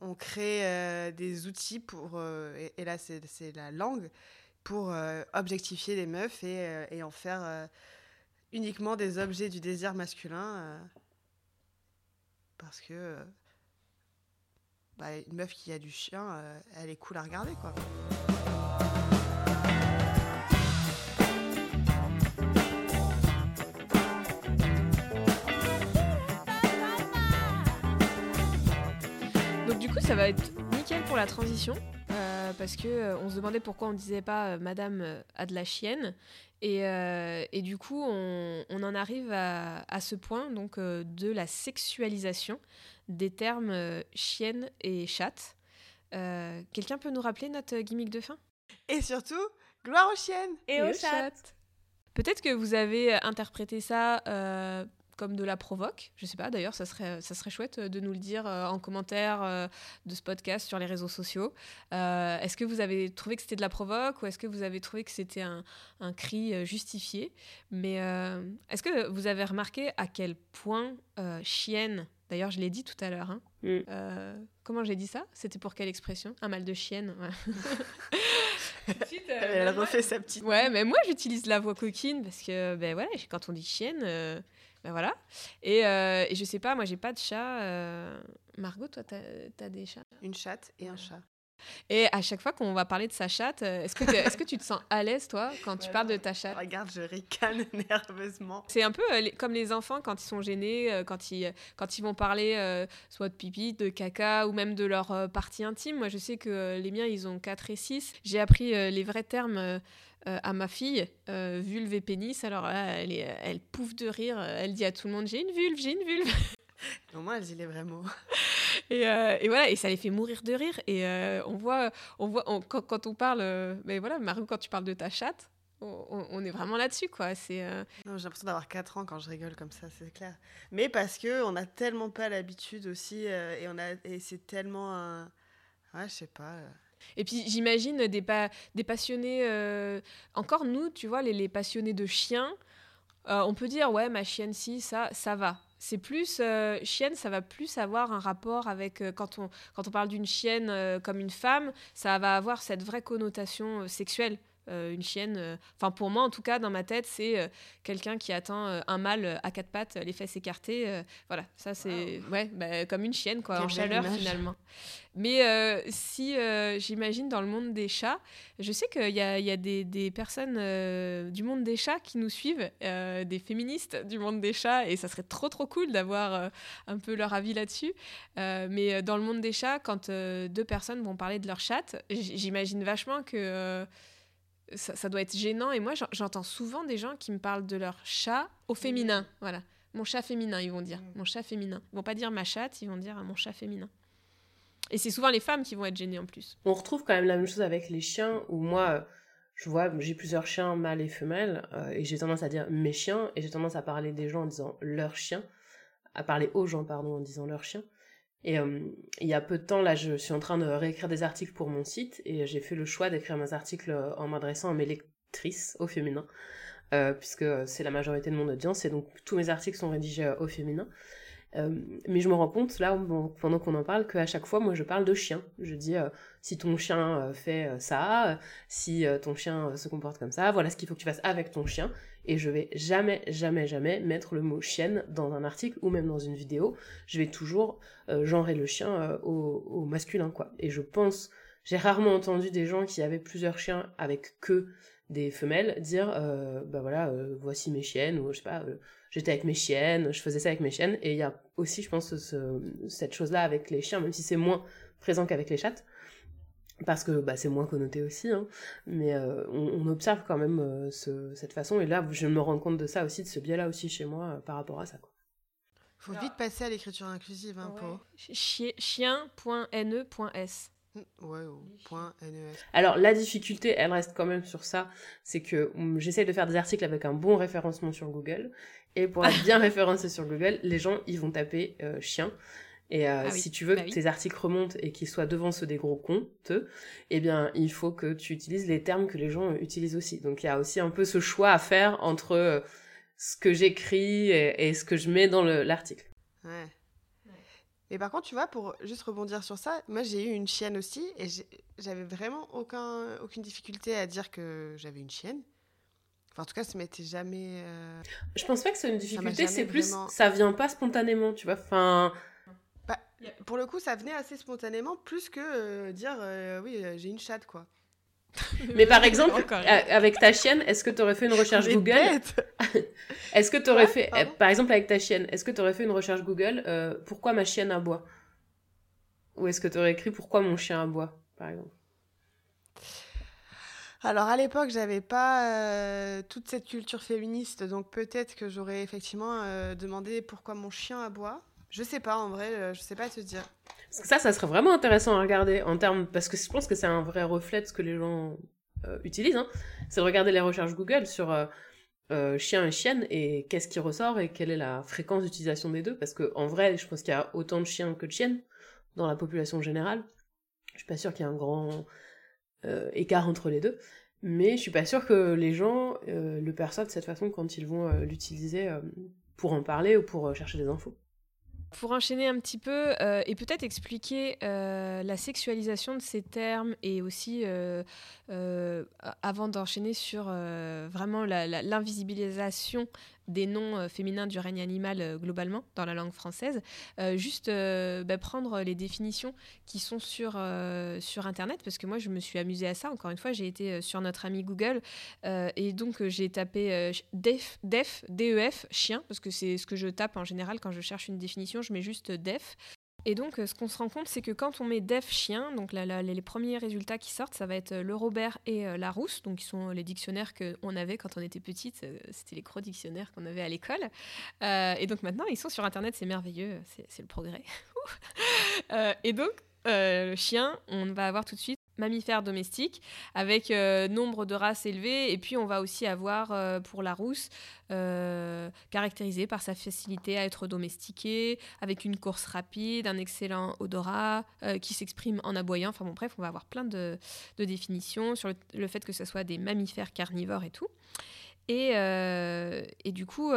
[0.00, 4.10] on crée euh, des outils pour, euh, et, là c'est la langue,
[4.64, 7.68] pour euh, objectifier les meufs et, en faire
[8.52, 10.78] uniquement des objets du désir masculin.
[12.58, 13.16] parce que
[14.98, 17.74] bah, une meuf qui a du chien, elle est cool à regarder quoi.
[30.08, 31.74] Ça va être nickel pour la transition.
[32.12, 35.54] Euh, parce que euh, on se demandait pourquoi on disait pas euh, Madame a de
[35.54, 36.14] la chienne
[36.62, 41.46] et, et du coup on, on en arrive à, à, ce point donc de la
[41.46, 42.58] sexualisation
[43.08, 45.56] des termes chienne et chatte.
[46.10, 48.38] Quelqu'un peut nous rappeler notre gimmick de fin?
[48.88, 49.34] Et surtout,
[49.84, 51.54] gloire aux chiennes et, aux chattes.
[52.14, 54.22] Peut-être que vous avez interprété ça
[55.18, 56.12] comme de la provoque.
[56.16, 58.78] Je sais pas, d'ailleurs, ça serait, ça serait chouette de nous le dire euh, en
[58.78, 59.68] commentaire euh,
[60.06, 61.52] de ce podcast sur les réseaux sociaux.
[61.92, 64.62] Euh, est-ce que vous avez trouvé que c'était de la provoque ou est-ce que vous
[64.62, 65.64] avez trouvé que c'était un,
[66.00, 67.32] un, cri justifié?
[67.72, 67.94] Mais
[68.70, 70.94] est-ce que vous avez remarqué à quel point
[71.42, 74.44] chienne, d'ailleurs, je l'ai dit tout à l'heure, hein, mm.
[74.62, 75.26] comment j'ai dit ça?
[75.32, 76.34] C'était pour quelle expression?
[76.40, 77.14] Un mal de chienne
[79.28, 80.44] Elle refait sa petite.
[80.44, 84.42] Ouais, mais moi j'utilise la voix coquine parce que ben voilà, quand on dit chienne,
[84.84, 85.14] ben voilà.
[85.62, 87.60] Et, euh, et, je sais pas, moi j'ai pas de chat.
[87.62, 88.20] Euh,
[88.56, 89.18] Margot, toi, t'as
[89.60, 90.02] as des chats?
[90.22, 91.20] Une chatte et un chat.
[91.90, 94.44] Et à chaque fois qu'on va parler de sa chatte, euh, est-ce que, est que
[94.44, 96.56] tu te sens à l'aise, toi, quand tu parles de ta chatte?
[96.56, 98.64] Regarde, je ricane nerveusement.
[98.68, 99.02] C'est un peu
[99.36, 103.34] comme les enfants quand ils sont gênés, quand, ils, quand ils vont parler soit de
[103.34, 105.96] pipi, de caca ou même de leur partie intime.
[105.96, 108.12] Moi, je sais que les miens, ils ont 4 et 6.
[108.22, 109.80] J'ai appris les vrais termes
[110.26, 112.42] euh, à ma fille, euh, vulve et pénis.
[112.42, 114.38] Alors là, elle, elle pouffe de rire.
[114.40, 116.34] Elle dit à tout le monde J'ai une vulve, j'ai une vulve.
[117.14, 118.04] Au moins, elle dit les vrais mots.
[118.90, 120.80] Et, euh, et, voilà, et ça les fait mourir de rire.
[120.86, 121.04] Et
[121.46, 123.42] on voit, on voit quand, on parle,
[123.84, 125.50] mais voilà, Marie, quand tu parles de ta chatte,
[125.80, 127.34] on, est vraiment là-dessus, quoi.
[127.34, 127.58] C'est.
[128.04, 130.34] J'ai l'impression d'avoir 4 ans quand je rigole comme ça, c'est clair.
[130.70, 134.94] Mais parce que on a tellement pas l'habitude aussi, et on a, et c'est tellement,
[134.94, 135.24] un...
[135.94, 136.54] ouais, je sais pas.
[137.16, 138.24] Et puis j'imagine des,
[138.74, 140.00] des passionnés, euh,
[140.34, 142.52] encore nous, tu vois, les, passionnés de chiens,
[143.28, 145.58] euh, on peut dire, ouais, ma chienne, si, ça, ça va.
[145.78, 149.90] C'est plus, euh, chienne, ça va plus avoir un rapport avec, quand, on, quand on
[149.90, 154.38] parle d'une chienne comme une femme, ça va avoir cette vraie connotation sexuelle.
[154.68, 155.36] Euh, une chienne.
[155.36, 157.48] Euh, enfin, pour moi, en tout cas, dans ma tête, c'est euh,
[157.84, 161.02] quelqu'un qui atteint un mâle à quatre pattes, les fesses écartées.
[161.28, 164.54] voilà, ça, c'est ouais, bah, comme une chienne, quoi, en chaleur, finalement.
[165.14, 166.36] Mais si
[166.78, 168.20] j'imagine dans le monde des chats,
[168.58, 172.18] je sais qu'il y a, y a des, des, personnes du monde des chats qui
[172.18, 176.50] nous suivent, des féministes du monde des chats, et ça serait trop trop cool d'avoir
[176.86, 177.92] un peu leur avis là-dessus.
[178.36, 182.84] mais dans le monde des chats, quand deux personnes vont parler de leur chatte, j'imagine
[182.84, 183.86] vachement que
[184.74, 185.72] ça, doit être gênant.
[185.72, 189.26] Et moi, j'entends souvent des gens qui me parlent de leur chat au féminin.
[189.40, 189.62] Voilà.
[189.94, 191.00] Mon chat féminin, ils vont dire.
[191.14, 191.82] Mon chat féminin.
[191.92, 193.88] Ils vont pas dire ma chatte, ils vont dire mon chat féminin.
[194.90, 196.58] Et c'est souvent les femmes qui vont être gênées en plus.
[196.64, 199.06] On retrouve quand même la même chose avec les chiens, où moi,
[199.54, 202.92] je vois, j'ai plusieurs chiens mâles et femelles, euh, et j'ai tendance à dire mes
[202.92, 205.42] chiens, et j'ai tendance à parler des gens en disant leurs chiens,
[206.14, 207.82] à parler aux gens, pardon, en disant leurs chiens.
[208.44, 208.80] Et euh,
[209.20, 211.52] il y a peu de temps, là, je suis en train de réécrire des articles
[211.52, 214.86] pour mon site et j'ai fait le choix d'écrire mes articles en m'adressant à mes
[214.86, 216.26] lectrices au féminin,
[216.94, 220.24] euh, puisque c'est la majorité de mon audience et donc tous mes articles sont rédigés
[220.24, 220.88] euh, au féminin.
[222.06, 222.96] mais je me rends compte, là,
[223.40, 225.42] pendant qu'on en parle, qu'à chaque fois, moi, je parle de chien.
[225.58, 225.96] Je dis,
[226.42, 230.86] si ton chien fait ça, si ton chien se comporte comme ça, voilà ce qu'il
[230.86, 231.90] faut que tu fasses avec ton chien.
[232.28, 236.06] Et je vais jamais, jamais, jamais mettre le mot chienne dans un article ou même
[236.06, 236.76] dans une vidéo.
[237.06, 240.52] Je vais toujours euh, genrer le chien euh, au, masculin, quoi.
[240.58, 241.30] Et je pense,
[241.64, 244.66] j'ai rarement entendu des gens qui avaient plusieurs chiens avec que
[245.08, 247.10] des femelles dire, euh, bah voilà,
[247.40, 248.62] voici mes chiennes, ou je sais pas,
[249.10, 250.98] j'étais avec mes chiennes, je faisais ça avec mes chiennes.
[251.00, 254.22] Et il y a aussi, je pense, ce, cette chose-là avec les chiens, même si
[254.22, 254.62] c'est moins
[255.00, 255.84] présent qu'avec les chattes
[256.86, 258.46] parce que bah, c'est moins connoté aussi, hein.
[258.86, 262.40] mais euh, on, on, observe quand même euh, ce, cette façon, et là je me
[262.40, 264.86] rends compte de ça aussi, de ce biais-là aussi chez moi euh, par rapport à
[264.86, 264.98] ça.
[264.98, 265.10] Quoi.
[265.98, 267.80] Faut vite passer à l'écriture inclusive, hein, ouais.
[267.80, 268.06] pour...
[268.78, 269.10] Chien.ne.s.
[271.20, 271.62] Ouais, ou
[272.22, 272.56] .nes.
[272.72, 274.88] Alors la difficulté, elle reste quand même sur ça,
[275.22, 278.50] c'est que um, j'essaye de faire des articles avec un bon référencement sur Google,
[278.96, 282.32] et pour être bien référencé sur Google, les gens ils vont taper euh, chien,
[282.90, 283.38] et euh, ah oui.
[283.38, 283.92] si tu veux bah que oui.
[283.92, 286.52] tes articles remontent et qu'ils soient devant ceux des gros comptes,
[287.10, 290.20] eh bien, il faut que tu utilises les termes que les gens utilisent aussi.
[290.20, 292.60] Donc, il y a aussi un peu ce choix à faire entre euh,
[293.18, 296.06] ce que j'écris et, et, ce que je mets dans l'article.
[296.44, 296.66] Ouais.
[297.90, 300.76] Et par contre, tu vois, pour juste rebondir sur ça, moi j'ai eu une chienne
[300.76, 301.26] aussi et
[301.78, 305.40] j'avais vraiment aucun, aucune difficulté à dire que j'avais une chienne.
[306.32, 307.62] Enfin, en tout cas, ça m'était jamais.
[307.64, 308.02] Euh...
[308.36, 309.90] Je pense pas que c'est une difficulté, c'est plus.
[309.90, 310.08] Vraiment...
[310.08, 311.58] Ça vient pas spontanément, tu vois.
[311.58, 312.12] Enfin.
[313.46, 317.08] Pour le coup, ça venait assez spontanément, plus que euh, dire euh, oui, euh, j'ai
[317.08, 317.66] une chatte, quoi.
[318.74, 319.44] Mais par exemple,
[319.90, 322.20] avec ta chienne, est-ce que tu aurais fait une recherche Mais Google
[323.32, 324.34] Est-ce que tu aurais Ouais, fait, pardon.
[324.38, 327.32] par exemple avec ta chienne, est-ce que tu aurais fait une recherche Google euh, Pourquoi
[327.32, 328.04] ma chienne aboie?
[329.36, 331.74] Ou est-ce que tu aurais écrit pourquoi mon chien aboie, par exemple?
[334.02, 339.42] Alors à l'époque, j'avais pas euh, toute cette culture féministe, donc peut-être que j'aurais effectivement
[339.42, 341.42] euh, demandé pourquoi mon chien aboie.
[341.70, 343.46] Je sais pas, en vrai, euh, je sais pas te dire.
[343.90, 346.66] Parce que ça, ça serait vraiment intéressant à regarder en termes, parce que je pense
[346.66, 348.36] que c'est un vrai reflet de ce que les gens
[348.86, 349.36] euh, utilisent.
[349.36, 349.46] Hein.
[349.88, 351.30] C'est de regarder les recherches Google sur
[352.10, 355.82] euh, chien et chienne et qu'est-ce qui ressort et quelle est la fréquence d'utilisation des
[355.82, 355.96] deux.
[355.96, 358.40] Parce que en vrai, je pense qu'il y a autant de chiens que de chiennes
[358.96, 360.02] dans la population générale.
[360.72, 361.86] Je suis pas sûre qu'il y ait un grand
[362.92, 363.78] écart entre les deux.
[364.22, 367.66] Mais je suis pas sûre que les gens le perçoivent de cette façon quand ils
[367.66, 368.68] vont l'utiliser
[369.36, 370.96] pour en parler ou pour chercher des infos.
[371.70, 376.74] Pour enchaîner un petit peu euh, et peut-être expliquer euh, la sexualisation de ces termes
[376.82, 377.82] et aussi, euh,
[379.22, 382.86] avant d'enchaîner sur vraiment l'invisibilisation
[383.28, 386.60] des noms féminins du règne animal globalement dans la langue française,
[387.14, 389.34] juste bah, prendre les définitions
[389.66, 390.40] qui sont sur,
[391.00, 393.46] sur Internet, parce que moi je me suis amusée à ça, encore une fois, j'ai
[393.46, 394.80] été sur notre ami Google
[395.24, 400.16] et donc j'ai tapé def, def, DEF, chien, parce que c'est ce que je tape
[400.16, 401.62] en général quand je cherche une définition.
[401.62, 402.56] Je mets juste def.
[403.04, 405.72] Et donc, ce qu'on se rend compte, c'est que quand on met def chien, donc
[405.72, 409.38] les premiers résultats qui sortent, ça va être le Robert et euh, la Rousse, donc
[409.38, 411.82] qui sont les dictionnaires qu'on avait quand on était petite.
[411.84, 413.88] Euh, C'était les gros dictionnaires qu'on avait à l'école.
[414.42, 417.42] Euh, et donc maintenant, ils sont sur Internet, c'est merveilleux, c'est le progrès.
[418.72, 419.30] Euh, et donc,
[419.64, 422.82] le chien, on va avoir tout de suite mammifères domestiques
[423.14, 425.12] avec euh, nombre de races élevées.
[425.12, 427.30] Et puis on va aussi avoir euh, pour la rousse
[427.70, 434.24] euh, caractérisée par sa facilité à être domestiquée avec une course rapide un excellent odorat
[434.62, 435.70] qui s'exprime en aboyant.
[435.70, 436.98] Enfin bon bref on va avoir plein de,
[437.38, 440.68] définitions sur le, fait que ce soit des mammifères carnivores et tout.
[441.48, 443.32] Et, du coup,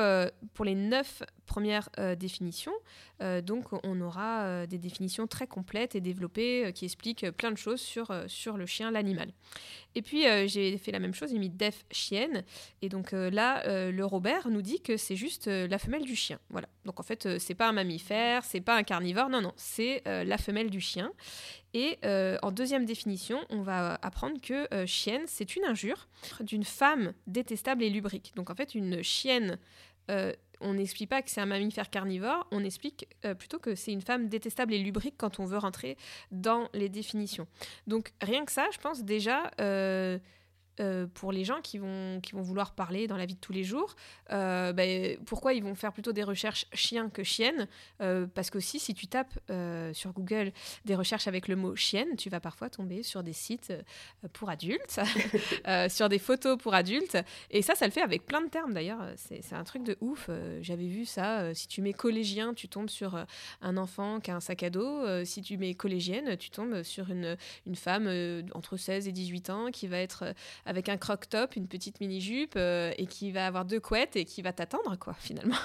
[0.53, 2.73] pour les neuf premières euh, définitions,
[3.43, 8.11] donc on aura des définitions très complètes et développées qui expliquent plein de choses sur,
[8.25, 9.31] sur le chien, l'animal.
[9.93, 12.43] Et puis j'ai fait la même chose, j'ai mis def chienne.
[12.81, 16.39] Et donc là, le Robert nous dit que c'est juste la femelle du chien.
[16.49, 16.67] Voilà.
[16.83, 20.39] Donc en fait, c'est pas un mammifère, c'est pas un carnivore, non, non, c'est la
[20.39, 21.11] femelle du chien.
[21.73, 26.09] Et euh, en deuxième définition, on va apprendre que euh, chienne, c'est une injure
[26.41, 28.33] d'une femme détestable et lubrique.
[28.35, 29.57] Donc en fait, une chienne,
[30.09, 33.91] euh, on n'explique pas que c'est un mammifère carnivore, on explique euh, plutôt que c'est
[33.91, 35.97] une femme détestable et lubrique quand on veut rentrer
[36.31, 37.47] dans les définitions.
[37.87, 40.17] Donc rien que ça, je pense déjà euh,
[40.79, 43.51] euh, pour les gens qui vont, qui vont vouloir parler dans la vie de tous
[43.51, 43.95] les jours.
[44.31, 44.83] Euh, bah,
[45.25, 47.67] pourquoi ils vont faire plutôt des recherches chien que chienne?
[48.01, 50.53] Euh, Parce qu'aussi, si tu tapes euh, sur Google
[50.85, 53.73] des recherches avec le mot chienne, tu vas parfois tomber sur des sites
[54.33, 54.99] pour adultes,
[55.89, 57.17] sur des photos pour adultes.
[57.49, 59.05] Et ça, ça le fait avec plein de termes d'ailleurs.
[59.17, 60.29] C'est un truc de ouf.
[60.61, 61.53] J'avais vu ça.
[61.53, 63.25] si tu mets collégien, tu tombes sur
[63.61, 65.25] un enfant qui a un sac à dos.
[65.25, 68.09] si tu mets collégienne, tu tombes sur une, une femme
[68.53, 70.33] entre 16 et 18 ans qui va être
[70.65, 74.41] avec un croc-top, une petite mini-jupe, euh, et qui va avoir deux couettes et qui
[74.41, 75.57] va t'attendre, quoi, finalement.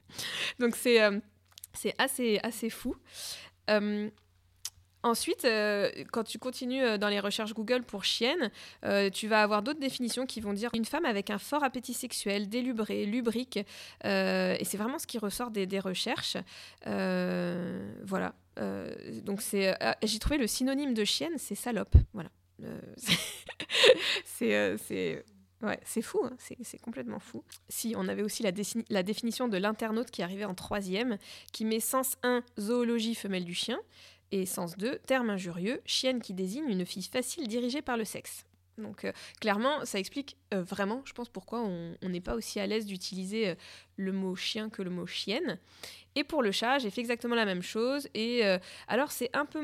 [0.58, 1.18] Donc c'est euh,
[1.72, 2.96] c'est assez, assez fou.
[3.70, 4.08] Euh,
[5.02, 5.46] Ensuite,
[6.10, 8.50] quand tu continues dans les recherches Google pour chienne,
[9.12, 12.48] tu vas avoir d'autres définitions qui vont dire une femme avec un fort appétit sexuel,
[12.48, 13.58] délubré, lubrique.
[14.02, 16.36] et c'est vraiment ce qui ressort des, des recherches.
[16.84, 18.34] voilà.
[19.22, 21.94] donc c'est, j'ai trouvé le synonyme de chienne, c'est salope.
[22.12, 22.30] Voilà.
[24.24, 25.24] c'est, c'est
[25.62, 26.36] Ouais, fou, hein.
[26.38, 27.42] c'est complètement fou.
[27.70, 28.50] Si, on avait aussi la,
[28.90, 31.16] la définition de l'internaute qui arrivait en troisième,
[31.52, 33.80] qui met sens 1, zoologie femelle du chien,
[34.32, 38.44] et sens 2, terme injurieux, chienne qui désigne une fille facile dirigée par le sexe.
[38.78, 42.66] Donc euh, clairement, ça explique euh, vraiment, je pense, pourquoi on n'est pas aussi à
[42.66, 43.54] l'aise d'utiliser euh,
[43.96, 45.58] le mot chien que le mot chienne.
[46.14, 48.08] Et pour le chat, j'ai fait exactement la même chose.
[48.14, 48.42] Et
[48.88, 49.60] alors c'est un peu